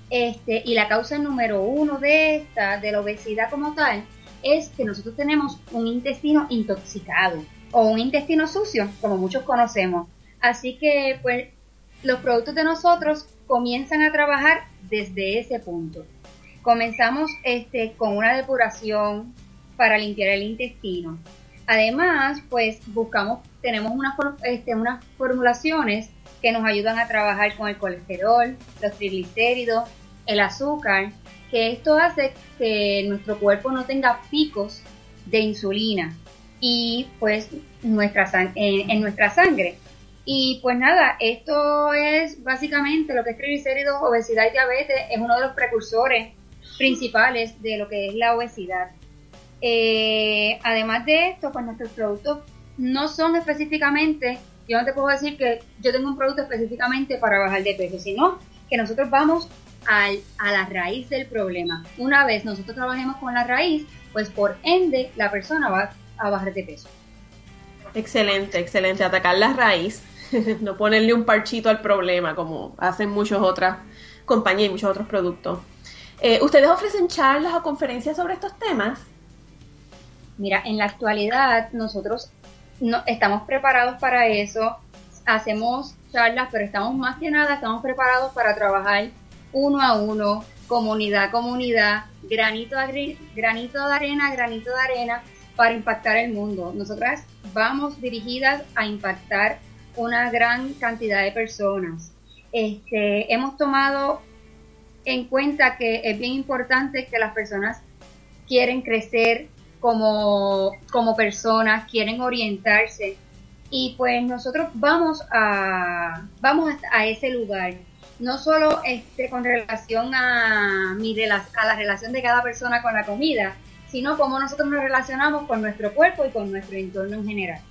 este, 0.10 0.62
y 0.66 0.74
la 0.74 0.90
causa 0.90 1.18
número 1.18 1.62
uno 1.62 1.98
de 1.98 2.36
esta, 2.36 2.78
de 2.78 2.92
la 2.92 3.00
obesidad 3.00 3.50
como 3.50 3.74
tal, 3.74 4.04
es 4.44 4.68
que 4.68 4.84
nosotros 4.84 5.16
tenemos 5.16 5.62
un 5.72 5.88
intestino 5.88 6.46
intoxicado 6.50 7.42
o 7.72 7.88
un 7.88 8.00
intestino 8.00 8.48
sucio, 8.48 8.90
como 9.00 9.16
muchos 9.16 9.44
conocemos. 9.44 10.10
Así 10.42 10.78
que, 10.78 11.20
pues, 11.22 11.48
los 12.04 12.20
productos 12.20 12.56
de 12.56 12.66
nosotros 12.66 13.28
comienzan 13.52 14.02
a 14.02 14.14
trabajar 14.14 14.62
desde 14.90 15.38
ese 15.38 15.60
punto. 15.60 16.06
Comenzamos 16.62 17.30
este, 17.44 17.92
con 17.98 18.16
una 18.16 18.34
depuración 18.34 19.34
para 19.76 19.98
limpiar 19.98 20.30
el 20.30 20.44
intestino. 20.44 21.20
Además, 21.68 22.42
pues 22.50 22.80
buscamos, 22.88 23.40
tenemos 23.62 23.92
unas, 23.92 24.14
este, 24.46 24.74
unas 24.74 25.04
formulaciones 25.18 26.12
que 26.42 26.54
nos 26.54 26.64
ayudan 26.64 26.98
a 26.98 27.10
trabajar 27.10 27.54
con 27.58 27.68
el 27.68 27.78
colesterol, 27.78 28.56
los 28.82 28.94
triglicéridos, 28.94 29.90
el 30.28 30.40
azúcar 30.40 31.12
que 31.50 31.74
esto 31.74 31.98
hace 31.98 32.32
que 32.58 33.04
nuestro 33.10 33.38
cuerpo 33.38 33.70
no 33.70 33.84
tenga 33.84 34.22
picos 34.32 34.82
de 35.26 35.40
insulina 35.40 36.16
y 36.62 37.08
pues 37.20 37.50
nuestra 37.84 38.32
en, 38.56 39.02
nuestra 39.02 39.30
sangre. 39.30 39.76
Y 40.24 40.60
pues 40.62 40.78
nada, 40.78 41.18
esto 41.20 41.94
es 41.94 42.44
básicamente 42.44 43.14
lo 43.14 43.24
que 43.24 43.32
es 43.32 43.38
triglicéridos, 43.38 44.02
obesidad 44.02 44.46
y 44.48 44.52
diabetes, 44.52 44.96
es 45.10 45.18
uno 45.18 45.36
de 45.36 45.42
los 45.42 45.54
precursores 45.54 46.34
principales 46.78 47.60
de 47.62 47.78
lo 47.78 47.90
que 47.90 48.08
es 48.08 48.16
la 48.16 48.36
obesidad. 48.36 48.92
Eh, 49.62 50.60
además 50.64 51.06
de 51.06 51.30
esto, 51.30 51.52
pues 51.52 51.66
nuestros 51.66 51.92
productos 51.92 52.40
no 52.78 53.08
son 53.08 53.36
específicamente, 53.36 54.38
yo 54.68 54.78
no 54.80 54.86
te 54.86 54.94
puedo 54.94 55.08
decir 55.08 55.38
que 55.38 55.60
yo 55.80 55.92
tengo 55.92 56.10
un 56.10 56.18
producto 56.18 56.44
específicamente 56.44 57.18
para 57.18 57.40
bajar 57.40 57.64
de 57.64 57.74
peso, 57.76 58.00
sino 58.00 58.40
que 58.70 58.78
nosotros 58.78 59.10
vamos 59.10 59.50
a 59.88 60.52
la 60.52 60.66
raíz 60.66 61.10
del 61.10 61.26
problema. 61.26 61.84
Una 61.98 62.26
vez 62.26 62.46
nosotros 62.46 62.76
trabajemos 62.76 63.18
con 63.18 63.34
la 63.34 63.44
raíz, 63.44 63.88
pues 64.14 64.30
por 64.30 64.58
ende 64.64 65.12
la 65.16 65.32
persona 65.32 65.70
va 65.70 65.92
a 66.18 66.30
bajar 66.30 66.54
de 66.54 66.64
peso. 66.64 66.88
Excelente, 67.94 68.60
excelente. 68.60 69.04
Atacar 69.04 69.38
la 69.38 69.54
raíz, 69.54 70.02
no 70.62 70.76
ponerle 70.78 71.14
un 71.14 71.24
parchito 71.24 71.70
al 71.70 71.82
problema 71.82 72.36
como 72.36 72.76
hacen 72.78 73.10
muchas 73.10 73.40
otras 73.40 73.78
compañías 74.26 74.70
y 74.70 74.72
muchos 74.72 74.90
otros 74.90 75.08
productos. 75.08 75.60
Eh, 76.22 76.40
¿Ustedes 76.42 76.70
ofrecen 76.70 77.08
charlas 77.08 77.54
o 77.54 77.64
conferencias 77.64 78.16
sobre 78.16 78.36
estos 78.36 78.58
temas? 78.60 79.00
Mira, 80.38 80.62
en 80.66 80.78
la 80.78 80.86
actualidad 80.86 81.72
nosotros 81.72 82.30
no, 82.80 83.04
estamos 83.06 83.44
preparados 83.44 84.00
para 84.00 84.28
eso, 84.28 84.78
hacemos 85.26 85.96
charlas, 86.12 86.50
pero 86.52 86.66
estamos 86.66 86.96
más 86.96 87.18
que 87.18 87.32
nada, 87.32 87.56
estamos 87.56 87.82
preparados 87.82 88.34
para 88.34 88.56
trabajar 88.56 89.10
uno 89.54 89.82
a 89.82 89.94
uno, 89.94 90.44
comunidad 90.68 91.26
a 91.26 91.32
comunidad, 91.32 92.06
granito, 92.24 92.78
granito 93.36 93.88
de 93.88 93.94
arena, 93.94 94.32
granito 94.32 94.70
de 94.70 94.82
arena, 94.82 95.24
para 95.56 95.74
impactar 95.74 96.18
el 96.18 96.34
mundo. 96.34 96.72
Nosotras 96.76 97.24
vamos 97.54 98.00
dirigidas 98.00 98.64
a 98.76 98.86
impactar 98.86 99.60
una 99.96 100.30
gran 100.32 100.74
cantidad 100.74 101.24
de 101.24 101.32
personas. 101.32 102.12
Este, 102.52 103.34
hemos 103.34 103.58
tomado 103.58 104.22
en 105.06 105.26
cuenta 105.26 105.78
que 105.78 106.02
es 106.04 106.20
bien 106.20 106.34
importante 106.34 107.08
que 107.08 107.18
las 107.18 107.34
personas 107.34 107.82
quieren 108.48 108.82
crecer 108.82 109.48
como, 109.80 110.74
como 110.92 111.16
personas, 111.16 111.90
quieren 111.90 112.22
orientarse. 112.22 113.18
Y 113.70 113.96
pues 113.98 114.22
nosotros 114.24 114.68
vamos 114.74 115.24
a 115.32 116.24
vamos 116.42 116.74
a 116.92 117.06
ese 117.06 117.30
lugar. 117.30 117.76
No 118.20 118.38
solo 118.38 118.82
este 118.84 119.30
con 119.30 119.44
relación 119.44 120.14
a 120.14 120.94
mi 120.98 121.16
a 121.24 121.66
la 121.66 121.76
relación 121.76 122.12
de 122.12 122.22
cada 122.22 122.44
persona 122.44 122.82
con 122.82 122.94
la 122.94 123.06
comida 123.06 123.56
sino 123.92 124.18
cómo 124.18 124.40
nosotros 124.40 124.70
nos 124.70 124.82
relacionamos 124.82 125.48
con 125.48 125.62
nuestro 125.62 125.94
cuerpo 125.94 126.26
y 126.26 126.30
con 126.30 126.50
nuestro 126.50 126.78
entorno 126.78 127.18
en 127.18 127.28
general 127.28 127.62